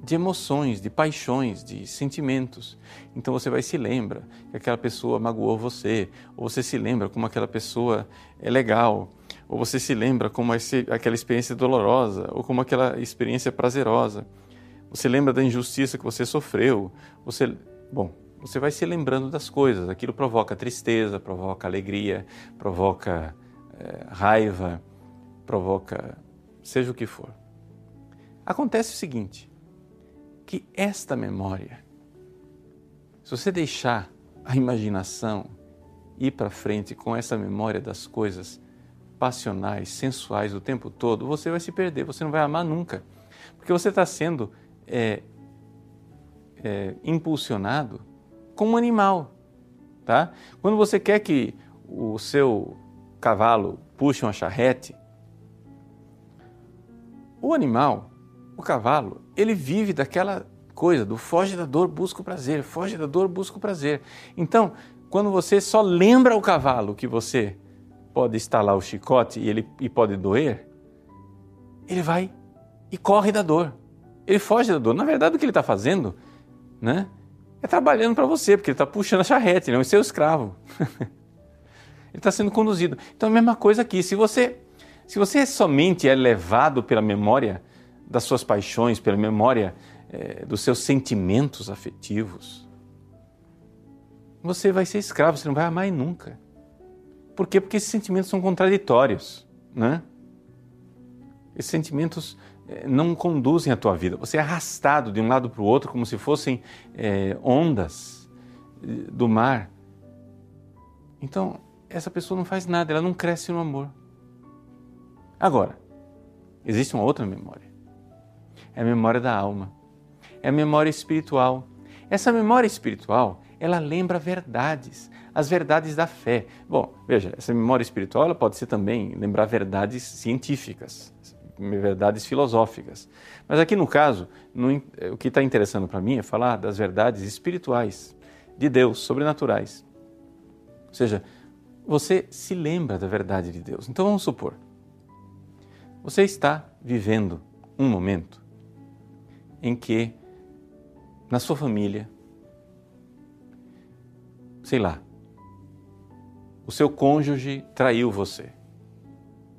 de 0.03 0.15
emoções, 0.15 0.81
de 0.81 0.89
paixões, 0.89 1.63
de 1.63 1.87
sentimentos. 1.87 2.77
Então 3.15 3.33
você 3.33 3.49
vai 3.49 3.61
se 3.61 3.77
lembra 3.77 4.27
que 4.51 4.57
aquela 4.57 4.77
pessoa 4.77 5.17
magoou 5.17 5.57
você, 5.57 6.09
ou 6.35 6.49
você 6.49 6.61
se 6.61 6.77
lembra 6.77 7.07
como 7.07 7.25
aquela 7.25 7.47
pessoa 7.47 8.05
é 8.37 8.49
legal, 8.49 9.09
ou 9.47 9.57
você 9.57 9.79
se 9.79 9.93
lembra 9.93 10.29
como 10.29 10.53
esse, 10.53 10.85
aquela 10.89 11.15
experiência 11.15 11.55
dolorosa, 11.55 12.29
ou 12.31 12.43
como 12.43 12.61
aquela 12.61 12.99
experiência 12.99 13.51
prazerosa. 13.51 14.25
Você 14.89 15.09
lembra 15.09 15.33
da 15.33 15.43
injustiça 15.43 15.97
que 15.97 16.03
você 16.03 16.25
sofreu. 16.25 16.91
Você, 17.25 17.57
bom, 17.91 18.13
você 18.39 18.59
vai 18.59 18.71
se 18.71 18.85
lembrando 18.85 19.29
das 19.29 19.49
coisas. 19.49 19.89
Aquilo 19.89 20.13
provoca 20.13 20.55
tristeza, 20.55 21.19
provoca 21.19 21.67
alegria, 21.67 22.25
provoca 22.57 23.35
é, 23.79 24.05
raiva, 24.09 24.81
provoca 25.45 26.17
seja 26.63 26.91
o 26.91 26.93
que 26.93 27.05
for. 27.05 27.33
Acontece 28.45 28.93
o 28.93 28.97
seguinte: 28.97 29.51
que 30.45 30.65
esta 30.73 31.15
memória, 31.15 31.83
se 33.23 33.31
você 33.31 33.51
deixar 33.51 34.09
a 34.45 34.55
imaginação 34.55 35.49
ir 36.17 36.31
para 36.31 36.49
frente 36.49 36.95
com 36.95 37.15
essa 37.15 37.37
memória 37.37 37.81
das 37.81 38.07
coisas 38.07 38.61
passionais, 39.23 39.87
sensuais 39.87 40.53
o 40.53 40.59
tempo 40.59 40.89
todo, 40.89 41.25
você 41.25 41.49
vai 41.49 41.57
se 41.57 41.71
perder, 41.71 42.03
você 42.03 42.25
não 42.25 42.31
vai 42.31 42.41
amar 42.41 42.65
nunca. 42.65 43.05
Porque 43.55 43.71
você 43.71 43.87
está 43.87 44.05
sendo 44.05 44.51
é, 44.85 45.23
é, 46.61 46.95
impulsionado 47.05 48.01
como 48.53 48.71
um 48.73 48.75
animal. 48.75 49.33
Tá? 50.03 50.33
Quando 50.61 50.75
você 50.75 50.99
quer 50.99 51.19
que 51.19 51.55
o 51.87 52.19
seu 52.19 52.75
cavalo 53.21 53.79
puxe 53.95 54.25
uma 54.25 54.33
charrete, 54.33 54.93
o 57.41 57.53
animal, 57.53 58.11
o 58.57 58.61
cavalo, 58.61 59.21
ele 59.37 59.53
vive 59.53 59.93
daquela 59.93 60.45
coisa 60.75 61.05
do 61.05 61.15
foge 61.15 61.55
da 61.55 61.65
dor, 61.65 61.87
busca 61.87 62.19
o 62.19 62.25
prazer, 62.25 62.61
foge 62.61 62.97
da 62.97 63.05
dor, 63.05 63.29
busca 63.29 63.55
o 63.55 63.61
prazer. 63.61 64.01
Então, 64.35 64.73
quando 65.09 65.31
você 65.31 65.61
só 65.61 65.81
lembra 65.81 66.35
o 66.35 66.41
cavalo 66.41 66.93
que 66.93 67.07
você 67.07 67.55
pode 68.13 68.37
estalar 68.37 68.75
o 68.75 68.81
chicote 68.81 69.39
e 69.39 69.49
ele 69.49 69.67
e 69.79 69.89
pode 69.89 70.15
doer, 70.15 70.67
ele 71.87 72.01
vai 72.01 72.31
e 72.91 72.97
corre 72.97 73.31
da 73.31 73.41
dor. 73.41 73.73
Ele 74.25 74.39
foge 74.39 74.71
da 74.71 74.77
dor. 74.77 74.93
Na 74.93 75.03
verdade, 75.03 75.35
o 75.35 75.39
que 75.39 75.45
ele 75.45 75.49
está 75.49 75.63
fazendo, 75.63 76.15
né, 76.79 77.07
é 77.61 77.67
trabalhando 77.67 78.15
para 78.15 78.25
você, 78.25 78.55
porque 78.55 78.71
ele 78.71 78.75
está 78.75 78.85
puxando 78.85 79.21
a 79.21 79.23
charrete, 79.23 79.69
ele 79.69 79.77
é 79.77 79.83
seu 79.83 79.99
escravo. 79.99 80.55
ele 80.79 82.17
está 82.17 82.31
sendo 82.31 82.51
conduzido. 82.51 82.97
Então, 83.15 83.27
a 83.27 83.31
mesma 83.31 83.55
coisa 83.55 83.81
aqui. 83.81 84.01
Se 84.01 84.15
você 84.15 84.59
se 85.07 85.19
você 85.19 85.45
somente 85.45 86.07
é 86.07 86.15
levado 86.15 86.81
pela 86.81 87.01
memória 87.01 87.61
das 88.07 88.23
suas 88.23 88.43
paixões, 88.43 88.99
pela 88.99 89.17
memória 89.17 89.75
é, 90.09 90.45
dos 90.45 90.61
seus 90.61 90.79
sentimentos 90.79 91.69
afetivos, 91.69 92.67
você 94.41 94.71
vai 94.71 94.85
ser 94.85 94.99
escravo, 94.99 95.37
você 95.37 95.47
não 95.47 95.55
vai 95.55 95.65
amar 95.65 95.91
nunca. 95.91 96.39
Por 97.35 97.47
quê? 97.47 97.59
Porque 97.59 97.77
esses 97.77 97.89
sentimentos 97.89 98.29
são 98.29 98.41
contraditórios, 98.41 99.47
né? 99.73 100.01
Esses 101.55 101.69
sentimentos 101.69 102.37
é, 102.67 102.87
não 102.87 103.13
conduzem 103.13 103.71
a 103.71 103.77
tua 103.77 103.95
vida. 103.95 104.17
Você 104.17 104.37
é 104.37 104.39
arrastado 104.39 105.11
de 105.11 105.19
um 105.19 105.27
lado 105.27 105.49
para 105.49 105.61
o 105.61 105.65
outro 105.65 105.91
como 105.91 106.05
se 106.05 106.17
fossem 106.17 106.61
é, 106.95 107.37
ondas 107.43 108.29
do 109.11 109.27
mar. 109.27 109.69
Então, 111.21 111.59
essa 111.89 112.11
pessoa 112.11 112.37
não 112.37 112.45
faz 112.45 112.65
nada, 112.65 112.91
ela 112.91 113.01
não 113.01 113.13
cresce 113.13 113.51
no 113.51 113.59
amor. 113.59 113.89
Agora, 115.39 115.77
existe 116.65 116.93
uma 116.93 117.03
outra 117.03 117.25
memória. 117.25 117.71
é 118.75 118.81
a 118.81 118.85
memória 118.85 119.21
da 119.21 119.35
alma, 119.35 119.71
é 120.41 120.49
a 120.49 120.51
memória 120.51 120.89
espiritual. 120.89 121.67
Essa 122.09 122.31
memória 122.31 122.67
espiritual, 122.67 123.41
ela 123.59 123.79
lembra 123.79 124.19
verdades, 124.19 125.09
as 125.33 125.49
verdades 125.49 125.95
da 125.95 126.05
fé. 126.05 126.45
Bom, 126.67 126.93
veja, 127.07 127.33
essa 127.37 127.53
memória 127.53 127.81
espiritual 127.81 128.25
ela 128.25 128.35
pode 128.35 128.55
ser 128.55 128.67
também 128.67 129.15
lembrar 129.15 129.45
verdades 129.45 130.03
científicas, 130.03 131.13
verdades 131.57 132.25
filosóficas. 132.25 133.09
Mas 133.47 133.59
aqui 133.59 133.75
no 133.75 133.87
caso, 133.87 134.27
no, 134.53 134.81
o 135.11 135.17
que 135.17 135.29
está 135.29 135.41
interessando 135.41 135.87
para 135.87 136.01
mim 136.01 136.17
é 136.17 136.23
falar 136.23 136.57
das 136.57 136.77
verdades 136.77 137.23
espirituais 137.23 138.15
de 138.57 138.69
Deus, 138.69 138.99
sobrenaturais. 138.99 139.85
Ou 140.87 140.93
seja, 140.93 141.23
você 141.85 142.27
se 142.29 142.53
lembra 142.53 142.97
da 142.97 143.07
verdade 143.07 143.51
de 143.51 143.61
Deus. 143.61 143.89
Então 143.89 144.05
vamos 144.05 144.23
supor, 144.23 144.53
você 146.03 146.23
está 146.23 146.69
vivendo 146.81 147.41
um 147.77 147.89
momento 147.89 148.41
em 149.61 149.75
que 149.75 150.13
na 151.29 151.39
sua 151.39 151.55
família, 151.55 152.07
sei 154.61 154.77
lá, 154.77 155.01
o 156.65 156.71
seu 156.71 156.89
cônjuge 156.89 157.65
traiu 157.75 158.11
você, 158.11 158.51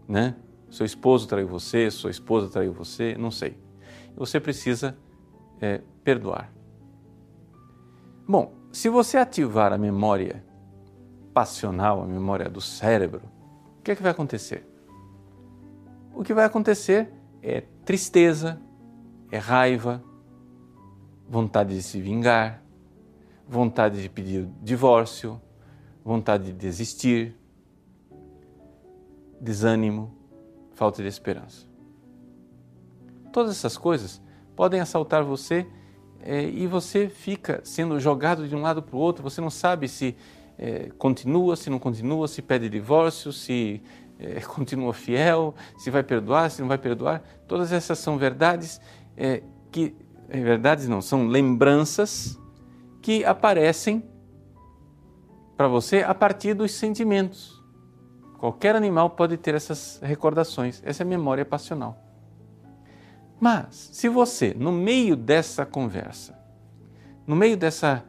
né? 0.08 0.36
Seu 0.70 0.84
esposo 0.84 1.28
traiu 1.28 1.46
você, 1.46 1.90
sua 1.90 2.10
esposa 2.10 2.48
traiu 2.48 2.72
você, 2.72 3.14
não 3.16 3.30
sei. 3.30 3.56
Você 4.16 4.40
precisa 4.40 4.96
é, 5.60 5.80
perdoar. 6.02 6.52
Bom, 8.26 8.54
se 8.72 8.88
você 8.88 9.18
ativar 9.18 9.72
a 9.72 9.78
memória 9.78 10.44
passional, 11.32 12.02
a 12.02 12.06
memória 12.06 12.48
do 12.48 12.60
cérebro, 12.60 13.22
o 13.78 13.82
que 13.82 13.92
é 13.92 13.96
que 13.96 14.02
vai 14.02 14.12
acontecer? 14.12 14.66
O 16.14 16.22
que 16.24 16.32
vai 16.32 16.44
acontecer 16.44 17.12
é 17.42 17.60
tristeza, 17.84 18.60
é 19.30 19.38
raiva, 19.38 20.02
vontade 21.28 21.74
de 21.74 21.82
se 21.82 22.00
vingar, 22.00 22.62
vontade 23.46 24.00
de 24.00 24.08
pedir 24.08 24.48
divórcio, 24.62 25.40
vontade 26.04 26.44
de 26.44 26.52
desistir, 26.52 27.34
desânimo, 29.40 30.14
falta 30.74 31.02
de 31.02 31.08
esperança. 31.08 31.66
Todas 33.32 33.52
essas 33.52 33.78
coisas 33.78 34.20
podem 34.54 34.80
assaltar 34.80 35.24
você 35.24 35.66
é, 36.20 36.42
e 36.42 36.66
você 36.66 37.08
fica 37.08 37.60
sendo 37.64 37.98
jogado 37.98 38.46
de 38.46 38.54
um 38.54 38.60
lado 38.60 38.82
para 38.82 38.96
o 38.96 38.98
outro, 38.98 39.22
você 39.22 39.40
não 39.40 39.50
sabe 39.50 39.88
se 39.88 40.16
é, 40.58 40.90
continua, 40.98 41.56
se 41.56 41.68
não 41.68 41.78
continua, 41.78 42.28
se 42.28 42.40
pede 42.40 42.68
divórcio, 42.68 43.32
se 43.32 43.82
é, 44.18 44.40
continua 44.46 44.92
fiel, 44.92 45.54
se 45.78 45.90
vai 45.90 46.02
perdoar, 46.02 46.50
se 46.50 46.60
não 46.60 46.68
vai 46.68 46.78
perdoar. 46.78 47.22
Todas 47.48 47.72
essas 47.72 47.98
são 47.98 48.16
verdades 48.16 48.80
é, 49.16 49.42
que 49.72 49.94
é, 50.28 50.40
verdades 50.40 50.86
não, 50.86 51.00
são 51.00 51.26
lembranças 51.26 52.38
que 53.02 53.24
aparecem 53.24 54.02
para 55.56 55.68
você 55.68 56.02
a 56.02 56.14
partir 56.14 56.54
dos 56.54 56.72
sentimentos. 56.72 57.62
Qualquer 58.38 58.76
animal 58.76 59.10
pode 59.10 59.36
ter 59.36 59.54
essas 59.54 59.98
recordações, 60.02 60.82
essa 60.84 61.02
é 61.02 61.06
memória 61.06 61.44
passional. 61.44 61.98
Mas, 63.40 63.90
se 63.92 64.08
você, 64.08 64.54
no 64.54 64.72
meio 64.72 65.16
dessa 65.16 65.64
conversa, 65.64 66.38
no 67.26 67.34
meio 67.34 67.56
dessa, 67.56 68.04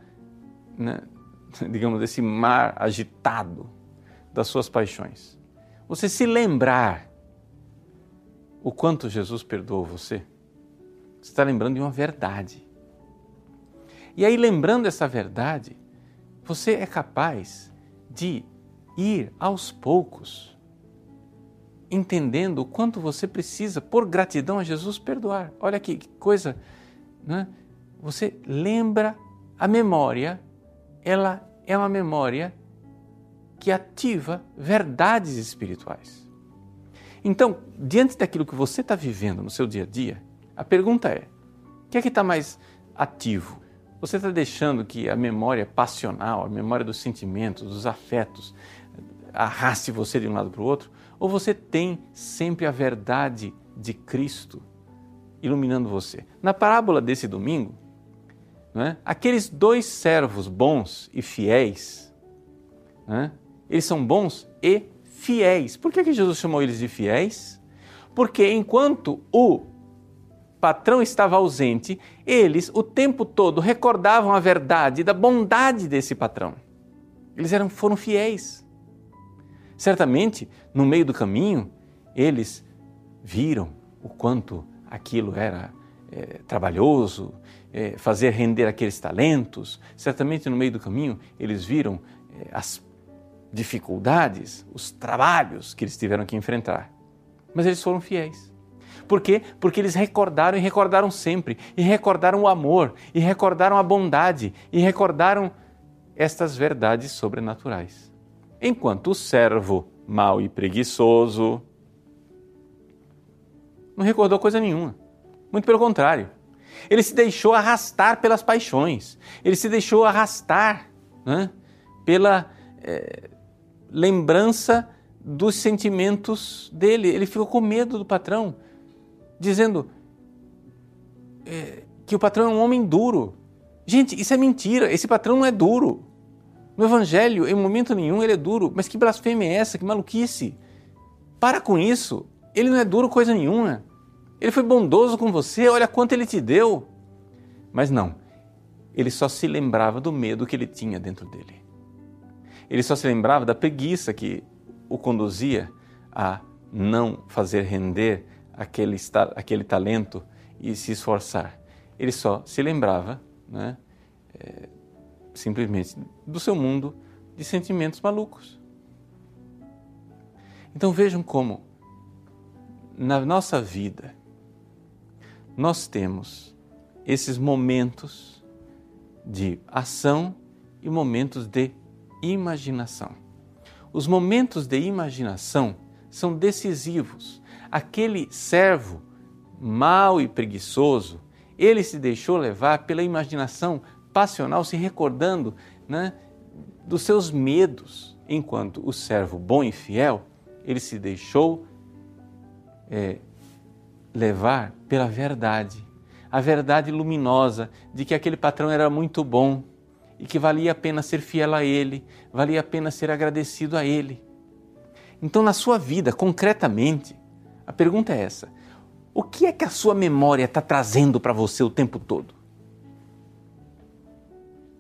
né, 0.77 0.99
digamos, 1.69 1.99
desse 1.99 2.21
mar 2.21 2.73
agitado 2.77 3.69
das 4.33 4.47
suas 4.47 4.67
paixões, 4.67 5.37
você 5.87 6.09
se 6.09 6.25
lembrar 6.25 7.09
o 8.63 8.71
quanto 8.71 9.09
Jesus 9.09 9.43
perdoou 9.43 9.85
você, 9.85 10.25
você 11.21 11.31
está 11.31 11.43
lembrando 11.43 11.75
de 11.75 11.81
uma 11.81 11.91
verdade. 11.91 12.67
E 14.17 14.25
aí, 14.25 14.35
lembrando 14.35 14.87
essa 14.87 15.07
verdade, 15.07 15.77
você 16.45 16.73
é 16.73 16.85
capaz 16.85 17.71
de 18.09 18.45
ir 18.95 19.33
aos 19.39 19.71
poucos, 19.71 20.57
entendendo 21.89 22.59
o 22.59 22.65
quanto 22.65 22.99
você 23.01 23.27
precisa, 23.27 23.81
por 23.81 24.05
gratidão 24.05 24.59
a 24.59 24.63
Jesus, 24.63 24.97
perdoar. 24.99 25.51
Olha 25.59 25.79
que 25.79 26.07
coisa, 26.19 26.55
né? 27.25 27.47
Você 27.99 28.39
lembra 28.45 29.17
a 29.57 29.67
memória, 29.67 30.39
ela 31.03 31.49
é 31.65 31.75
uma 31.77 31.89
memória 31.89 32.53
que 33.59 33.71
ativa 33.71 34.43
verdades 34.55 35.37
espirituais. 35.37 36.29
Então, 37.23 37.57
diante 37.79 38.15
daquilo 38.15 38.45
que 38.45 38.53
você 38.53 38.81
está 38.81 38.95
vivendo 38.95 39.41
no 39.41 39.49
seu 39.49 39.65
dia 39.65 39.83
a 39.83 39.85
dia, 39.87 40.21
a 40.55 40.63
pergunta 40.63 41.09
é: 41.09 41.27
o 41.85 41.89
que 41.89 41.97
é 41.97 42.01
que 42.01 42.09
está 42.09 42.23
mais 42.23 42.59
ativo? 42.93 43.64
Você 44.05 44.17
está 44.17 44.29
deixando 44.29 44.85
que 44.85 45.09
a 45.09 45.15
memória 45.15 45.65
passional, 45.65 46.45
a 46.45 46.47
memória 46.47 46.85
dos 46.85 46.97
sentimentos, 46.97 47.63
dos 47.63 47.87
afetos, 47.87 48.53
arraste 49.33 49.91
você 49.91 50.19
de 50.19 50.27
um 50.27 50.33
lado 50.33 50.51
para 50.51 50.61
o 50.61 50.63
outro? 50.63 50.91
Ou 51.17 51.27
você 51.27 51.55
tem 51.55 51.97
sempre 52.13 52.67
a 52.67 52.71
verdade 52.71 53.51
de 53.75 53.95
Cristo 53.95 54.61
iluminando 55.41 55.89
você? 55.89 56.23
Na 56.39 56.53
parábola 56.53 57.01
desse 57.01 57.27
domingo, 57.27 57.73
é? 58.75 58.95
aqueles 59.03 59.49
dois 59.49 59.87
servos 59.87 60.47
bons 60.47 61.09
e 61.11 61.23
fiéis, 61.23 62.13
é? 63.07 63.31
eles 63.67 63.85
são 63.85 64.05
bons 64.05 64.47
e 64.61 64.83
fiéis. 65.03 65.77
Por 65.77 65.91
que, 65.91 66.03
que 66.03 66.13
Jesus 66.13 66.37
chamou 66.37 66.61
eles 66.61 66.77
de 66.77 66.87
fiéis? 66.87 67.59
Porque 68.13 68.51
enquanto 68.51 69.23
o 69.31 69.65
patrão 70.59 71.01
estava 71.01 71.35
ausente, 71.35 71.99
eles 72.25 72.71
o 72.73 72.81
tempo 72.81 73.25
todo 73.25 73.61
recordavam 73.61 74.33
a 74.33 74.39
verdade 74.39 75.03
da 75.03 75.13
bondade 75.13 75.87
desse 75.87 76.15
patrão. 76.15 76.55
Eles 77.37 77.51
eram, 77.53 77.69
foram 77.69 77.95
fiéis. 77.95 78.65
Certamente, 79.77 80.47
no 80.73 80.85
meio 80.85 81.05
do 81.05 81.13
caminho, 81.13 81.71
eles 82.15 82.63
viram 83.23 83.73
o 84.01 84.07
quanto 84.07 84.65
aquilo 84.89 85.35
era 85.35 85.73
é, 86.11 86.39
trabalhoso, 86.47 87.33
é, 87.73 87.97
fazer 87.97 88.29
render 88.29 88.65
aqueles 88.65 88.99
talentos. 88.99 89.79
Certamente, 89.97 90.49
no 90.49 90.55
meio 90.55 90.71
do 90.71 90.79
caminho, 90.79 91.19
eles 91.37 91.65
viram 91.65 91.99
é, 92.39 92.47
as 92.53 92.81
dificuldades, 93.51 94.65
os 94.73 94.91
trabalhos 94.91 95.73
que 95.73 95.83
eles 95.83 95.97
tiveram 95.97 96.25
que 96.25 96.35
enfrentar. 96.35 96.91
Mas 97.53 97.65
eles 97.65 97.81
foram 97.83 97.99
fiéis. 97.99 98.54
Por 99.07 99.21
quê? 99.21 99.41
Porque 99.59 99.79
eles 99.79 99.95
recordaram 99.95 100.57
e 100.57 100.61
recordaram 100.61 101.11
sempre, 101.11 101.57
e 101.75 101.81
recordaram 101.81 102.41
o 102.41 102.47
amor, 102.47 102.93
e 103.13 103.19
recordaram 103.19 103.77
a 103.77 103.83
bondade, 103.83 104.53
e 104.71 104.79
recordaram 104.79 105.51
estas 106.15 106.55
verdades 106.55 107.11
sobrenaturais. 107.11 108.11
Enquanto 108.61 109.11
o 109.11 109.15
servo 109.15 109.87
mau 110.07 110.41
e 110.41 110.47
preguiçoso 110.47 111.61
não 113.95 114.05
recordou 114.05 114.37
coisa 114.37 114.59
nenhuma. 114.59 114.95
Muito 115.51 115.65
pelo 115.65 115.79
contrário. 115.79 116.29
Ele 116.89 117.01
se 117.01 117.15
deixou 117.15 117.53
arrastar 117.53 118.19
pelas 118.19 118.43
paixões, 118.43 119.17
ele 119.43 119.55
se 119.55 119.69
deixou 119.69 120.03
arrastar 120.03 120.89
né, 121.25 121.49
pela 122.03 122.51
é, 122.81 123.29
lembrança 123.89 124.89
dos 125.19 125.55
sentimentos 125.55 126.69
dele. 126.73 127.07
Ele 127.07 127.25
ficou 127.25 127.47
com 127.47 127.61
medo 127.61 127.97
do 127.97 128.05
patrão 128.05 128.57
dizendo 129.39 129.89
é, 131.45 131.83
que 132.05 132.15
o 132.15 132.19
patrão 132.19 132.51
é 132.51 132.53
um 132.53 132.59
homem 132.59 132.85
duro. 132.85 133.35
Gente, 133.85 134.19
isso 134.19 134.33
é 134.33 134.37
mentira. 134.37 134.91
Esse 134.91 135.07
patrão 135.07 135.37
não 135.37 135.45
é 135.45 135.51
duro. 135.51 136.03
No 136.77 136.85
Evangelho, 136.85 137.47
em 137.47 137.55
momento 137.55 137.95
nenhum, 137.95 138.21
ele 138.21 138.33
é 138.33 138.37
duro. 138.37 138.71
Mas 138.75 138.87
que 138.87 138.97
blasfêmia 138.97 139.47
é 139.47 139.53
essa? 139.53 139.77
Que 139.77 139.85
maluquice! 139.85 140.57
Para 141.39 141.61
com 141.61 141.77
isso. 141.77 142.25
Ele 142.53 142.69
não 142.69 142.77
é 142.77 142.85
duro 142.85 143.09
coisa 143.09 143.33
nenhuma. 143.33 143.83
Ele 144.39 144.51
foi 144.51 144.63
bondoso 144.63 145.17
com 145.17 145.31
você, 145.31 145.67
olha 145.69 145.87
quanto 145.87 146.13
ele 146.13 146.25
te 146.25 146.41
deu. 146.41 146.87
Mas 147.71 147.89
não, 147.89 148.15
ele 148.93 149.11
só 149.11 149.27
se 149.27 149.47
lembrava 149.47 149.99
do 149.99 150.11
medo 150.11 150.45
que 150.45 150.55
ele 150.55 150.67
tinha 150.67 150.99
dentro 150.99 151.25
dele. 151.29 151.61
Ele 152.69 152.81
só 152.81 152.95
se 152.95 153.07
lembrava 153.07 153.45
da 153.45 153.53
preguiça 153.53 154.13
que 154.13 154.43
o 154.89 154.97
conduzia 154.97 155.69
a 156.11 156.39
não 156.71 157.23
fazer 157.27 157.63
render 157.63 158.25
aquele, 158.57 158.97
aquele 159.35 159.63
talento 159.63 160.23
e 160.59 160.75
se 160.75 160.91
esforçar. 160.91 161.59
Ele 161.97 162.11
só 162.11 162.43
se 162.45 162.61
lembrava, 162.61 163.21
né, 163.47 163.77
é, 164.33 164.69
simplesmente, 165.33 165.97
do 166.25 166.39
seu 166.39 166.55
mundo 166.55 166.95
de 167.35 167.43
sentimentos 167.43 168.01
malucos. 168.01 168.59
Então 170.75 170.91
vejam 170.91 171.23
como, 171.23 171.63
na 172.97 173.25
nossa 173.25 173.61
vida, 173.61 174.15
nós 175.55 175.87
temos 175.87 176.55
esses 177.05 177.37
momentos 177.37 178.43
de 179.25 179.59
ação 179.67 180.35
e 180.81 180.89
momentos 180.89 181.47
de 181.47 181.71
imaginação. 182.21 183.11
Os 183.93 184.07
momentos 184.07 184.67
de 184.67 184.79
imaginação 184.79 185.77
são 186.09 186.37
decisivos 186.37 187.41
aquele 187.75 188.29
servo 188.31 189.01
mau 189.59 190.21
e 190.21 190.29
preguiçoso, 190.29 191.19
ele 191.57 191.83
se 191.83 191.99
deixou 191.99 192.37
levar 192.37 192.85
pela 192.85 193.03
imaginação 193.03 193.81
passional, 194.13 194.63
se 194.63 194.77
recordando 194.77 195.53
né, 195.85 196.13
dos 196.87 197.01
seus 197.01 197.29
medos, 197.29 198.17
enquanto 198.29 198.81
o 198.87 198.93
servo 198.93 199.37
bom 199.37 199.61
e 199.61 199.73
fiel, 199.73 200.21
ele 200.63 200.79
se 200.79 200.97
deixou 200.97 201.67
é, 202.89 203.17
levar 204.13 204.73
pela 204.87 205.07
verdade, 205.07 205.85
a 206.31 206.39
verdade 206.39 206.91
luminosa 206.91 207.69
de 207.93 208.05
que 208.05 208.13
aquele 208.13 208.37
patrão 208.37 208.71
era 208.71 208.89
muito 208.89 209.21
bom 209.21 209.65
e 210.17 210.25
que 210.25 210.39
valia 210.39 210.71
a 210.71 210.75
pena 210.75 211.01
ser 211.01 211.19
fiel 211.19 211.53
a 211.53 211.61
ele, 211.61 212.05
valia 212.31 212.61
a 212.61 212.63
pena 212.63 212.89
ser 212.89 213.11
agradecido 213.11 213.75
a 213.75 213.83
ele. 213.83 214.23
Então, 215.21 215.43
na 215.43 215.51
sua 215.51 215.77
vida, 215.77 216.13
concretamente, 216.13 217.17
a 217.65 217.73
pergunta 217.73 218.13
é 218.13 218.21
essa: 218.21 218.49
o 219.13 219.23
que 219.23 219.45
é 219.45 219.51
que 219.51 219.63
a 219.63 219.69
sua 219.69 219.95
memória 219.95 220.43
está 220.43 220.61
trazendo 220.61 221.19
para 221.19 221.33
você 221.33 221.63
o 221.63 221.69
tempo 221.69 221.99
todo? 221.99 222.33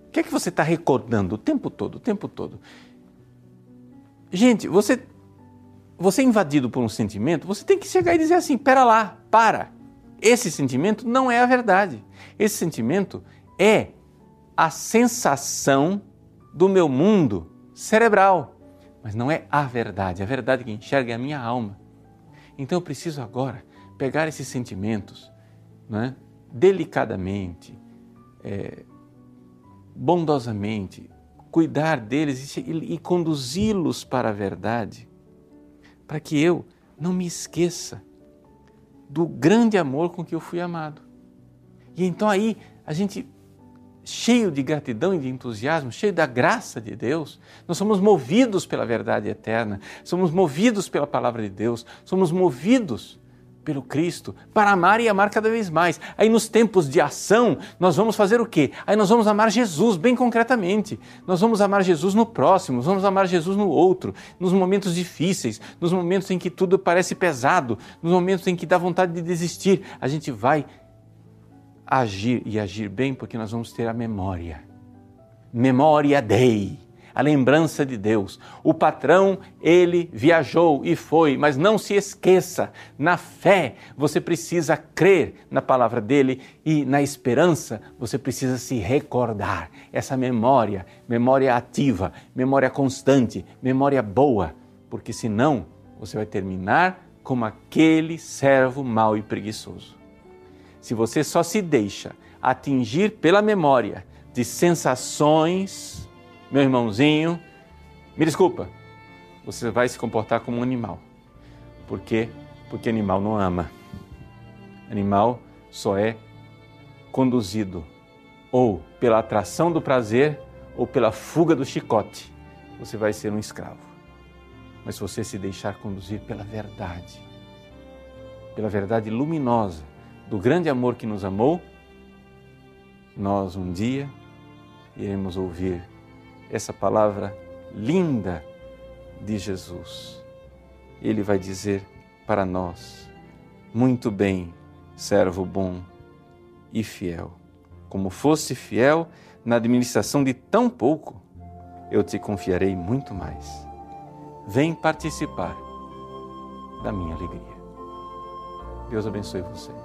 O 0.07 0.11
que 0.11 0.19
é 0.19 0.23
que 0.23 0.31
você 0.31 0.49
está 0.49 0.63
recordando 0.63 1.35
o 1.35 1.37
tempo 1.37 1.69
todo, 1.69 1.95
o 1.95 1.99
tempo 1.99 2.27
todo? 2.27 2.59
Gente, 4.31 4.67
você, 4.67 5.01
você 5.97 6.21
é 6.21 6.25
invadido 6.25 6.69
por 6.69 6.83
um 6.83 6.89
sentimento, 6.89 7.47
você 7.47 7.63
tem 7.63 7.79
que 7.79 7.87
chegar 7.87 8.13
e 8.13 8.17
dizer 8.17 8.35
assim: 8.35 8.57
pera 8.57 8.83
lá, 8.83 9.17
para. 9.31 9.71
Esse 10.21 10.51
sentimento 10.51 11.07
não 11.07 11.29
é 11.29 11.39
a 11.39 11.45
verdade. 11.45 12.03
Esse 12.39 12.57
sentimento 12.57 13.23
é 13.59 13.89
a 14.55 14.69
sensação 14.69 16.01
do 16.53 16.67
meu 16.69 16.87
mundo 16.87 17.51
cerebral, 17.73 18.55
mas 19.03 19.13
não 19.13 19.29
é 19.29 19.45
a 19.51 19.63
verdade. 19.63 20.23
A 20.23 20.25
verdade 20.25 20.63
que 20.63 20.71
enxerga 20.71 21.11
é 21.11 21.15
a 21.15 21.19
minha 21.19 21.39
alma. 21.39 21.77
Então 22.57 22.77
eu 22.77 22.81
preciso 22.81 23.21
agora 23.21 23.65
pegar 23.97 24.27
esses 24.27 24.47
sentimentos 24.47 25.31
né, 25.89 26.15
delicadamente, 26.51 27.77
é, 28.43 28.83
bondosamente, 29.95 31.09
cuidar 31.51 31.99
deles 31.99 32.57
e, 32.57 32.59
e, 32.59 32.97
conduzi-los 32.97 34.03
para 34.03 34.29
a 34.29 34.33
verdade, 34.33 35.07
para 36.07 36.19
que 36.19 36.39
eu 36.39 36.65
não 36.99 37.13
me 37.13 37.25
esqueça 37.25 38.01
do 39.09 39.25
grande 39.25 39.77
amor 39.77 40.09
com 40.11 40.23
que 40.23 40.35
eu 40.35 40.39
fui 40.39 40.59
amado. 40.59 41.01
E 41.95 42.03
então 42.03 42.29
aí 42.29 42.57
a 42.85 42.93
gente 42.93 43.27
cheio 44.05 44.51
de 44.51 44.61
gratidão 44.61 45.13
e 45.13 45.19
de 45.19 45.27
entusiasmo, 45.27 45.91
cheio 45.91 46.13
da 46.13 46.25
graça 46.25 46.79
de 46.79 46.95
Deus, 46.95 47.39
nós 47.67 47.77
somos 47.77 47.99
movidos 47.99 48.65
pela 48.65 48.85
verdade 48.85 49.27
eterna, 49.27 49.81
somos 50.03 50.31
movidos 50.31 50.87
pela 50.87 51.07
palavra 51.07 51.41
de 51.41 51.49
Deus, 51.49 51.85
somos 52.05 52.31
movidos 52.31 53.19
pelo 53.65 53.81
Cristo 53.81 54.35
para 54.53 54.69
amar 54.69 55.01
e 55.01 55.09
amar 55.09 55.31
cada 55.31 55.49
vez 55.49 55.69
mais. 55.69 55.99
Aí 56.15 56.29
nos 56.29 56.47
tempos 56.47 56.87
de 56.87 57.01
ação, 57.01 57.57
nós 57.79 57.95
vamos 57.95 58.15
fazer 58.15 58.39
o 58.39 58.45
quê? 58.45 58.71
Aí 58.85 58.95
nós 58.95 59.09
vamos 59.09 59.25
amar 59.27 59.49
Jesus 59.49 59.97
bem 59.97 60.15
concretamente. 60.15 60.99
Nós 61.25 61.41
vamos 61.41 61.59
amar 61.59 61.83
Jesus 61.83 62.13
no 62.13 62.25
próximo, 62.25 62.81
vamos 62.81 63.03
amar 63.03 63.27
Jesus 63.27 63.57
no 63.57 63.67
outro, 63.67 64.13
nos 64.39 64.53
momentos 64.53 64.93
difíceis, 64.93 65.59
nos 65.81 65.91
momentos 65.91 66.29
em 66.29 66.37
que 66.37 66.51
tudo 66.51 66.77
parece 66.77 67.15
pesado, 67.15 67.77
nos 68.01 68.13
momentos 68.13 68.45
em 68.45 68.55
que 68.55 68.67
dá 68.67 68.77
vontade 68.77 69.11
de 69.13 69.21
desistir, 69.21 69.81
a 69.99 70.07
gente 70.07 70.29
vai 70.29 70.65
agir 71.85 72.41
e 72.45 72.59
agir 72.59 72.89
bem 72.89 73.13
porque 73.13 73.37
nós 73.37 73.51
vamos 73.51 73.71
ter 73.71 73.87
a 73.87 73.93
memória. 73.93 74.63
Memória 75.53 76.21
Dei, 76.21 76.77
a 77.13 77.21
lembrança 77.21 77.85
de 77.85 77.97
Deus. 77.97 78.39
O 78.61 78.73
patrão, 78.73 79.39
ele 79.61 80.09
viajou 80.11 80.81
e 80.83 80.95
foi, 80.95 81.37
mas 81.37 81.55
não 81.55 81.77
se 81.77 81.93
esqueça, 81.93 82.73
na 82.97 83.15
fé 83.15 83.75
você 83.95 84.19
precisa 84.19 84.75
crer 84.75 85.35
na 85.49 85.61
palavra 85.61 86.01
dele 86.01 86.41
e 86.65 86.83
na 86.83 87.01
esperança 87.01 87.81
você 87.97 88.17
precisa 88.17 88.57
se 88.57 88.75
recordar. 88.75 89.69
Essa 89.93 90.17
memória, 90.17 90.85
memória 91.07 91.55
ativa, 91.55 92.11
memória 92.35 92.69
constante, 92.69 93.45
memória 93.61 94.01
boa, 94.01 94.53
porque 94.89 95.13
senão 95.13 95.67
você 95.97 96.17
vai 96.17 96.25
terminar 96.25 97.07
como 97.23 97.45
aquele 97.45 98.17
servo 98.19 98.83
mau 98.83 99.17
e 99.17 99.21
preguiçoso 99.21 100.04
se 100.85 100.93
você 100.93 101.23
só 101.23 101.41
se 101.41 101.63
deixa 101.63 102.15
atingir 102.39 103.13
pela 103.13 103.41
memória 103.41 104.05
de 104.31 104.45
sensações, 104.45 106.07
meu 106.51 106.61
irmãozinho, 106.61 107.39
me 108.15 108.23
desculpa, 108.23 108.69
você 109.43 109.71
vai 109.71 109.89
se 109.89 109.97
comportar 109.97 110.41
como 110.41 110.59
um 110.59 110.61
animal. 110.61 110.99
Por 111.87 111.99
quê? 112.01 112.29
Porque 112.69 112.87
animal 112.87 113.19
não 113.19 113.35
ama. 113.35 113.71
Animal 114.87 115.39
só 115.71 115.97
é 115.97 116.17
conduzido 117.11 117.83
ou 118.51 118.83
pela 118.99 119.17
atração 119.17 119.71
do 119.71 119.81
prazer 119.81 120.39
ou 120.77 120.85
pela 120.85 121.11
fuga 121.11 121.55
do 121.55 121.65
chicote. 121.65 122.31
Você 122.79 122.95
vai 122.95 123.11
ser 123.11 123.33
um 123.33 123.39
escravo. 123.39 123.81
Mas 124.85 124.93
se 124.93 125.01
você 125.01 125.23
se 125.23 125.39
deixar 125.39 125.79
conduzir 125.79 126.19
pela 126.19 126.43
verdade, 126.43 127.19
pela 128.55 128.69
verdade 128.69 129.09
luminosa, 129.09 129.94
do 130.27 130.39
grande 130.39 130.69
amor 130.69 130.95
que 130.95 131.05
nos 131.05 131.23
amou, 131.23 131.61
nós 133.15 133.55
um 133.55 133.71
dia 133.71 134.09
iremos 134.95 135.37
ouvir 135.37 135.87
essa 136.49 136.73
palavra 136.73 137.35
linda 137.73 138.43
de 139.21 139.37
Jesus. 139.37 140.23
Ele 141.01 141.21
vai 141.21 141.37
dizer 141.37 141.83
para 142.25 142.45
nós: 142.45 143.09
Muito 143.73 144.09
bem, 144.09 144.53
servo 144.95 145.45
bom 145.45 145.81
e 146.73 146.83
fiel. 146.83 147.33
Como 147.89 148.09
fosse 148.09 148.55
fiel 148.55 149.07
na 149.43 149.57
administração 149.57 150.23
de 150.23 150.33
tão 150.33 150.69
pouco, 150.69 151.21
eu 151.91 152.03
te 152.03 152.17
confiarei 152.17 152.75
muito 152.75 153.13
mais. 153.13 153.65
Vem 154.47 154.73
participar 154.73 155.55
da 156.83 156.91
minha 156.91 157.15
alegria. 157.15 157.55
Deus 158.89 159.07
abençoe 159.07 159.41
você. 159.41 159.84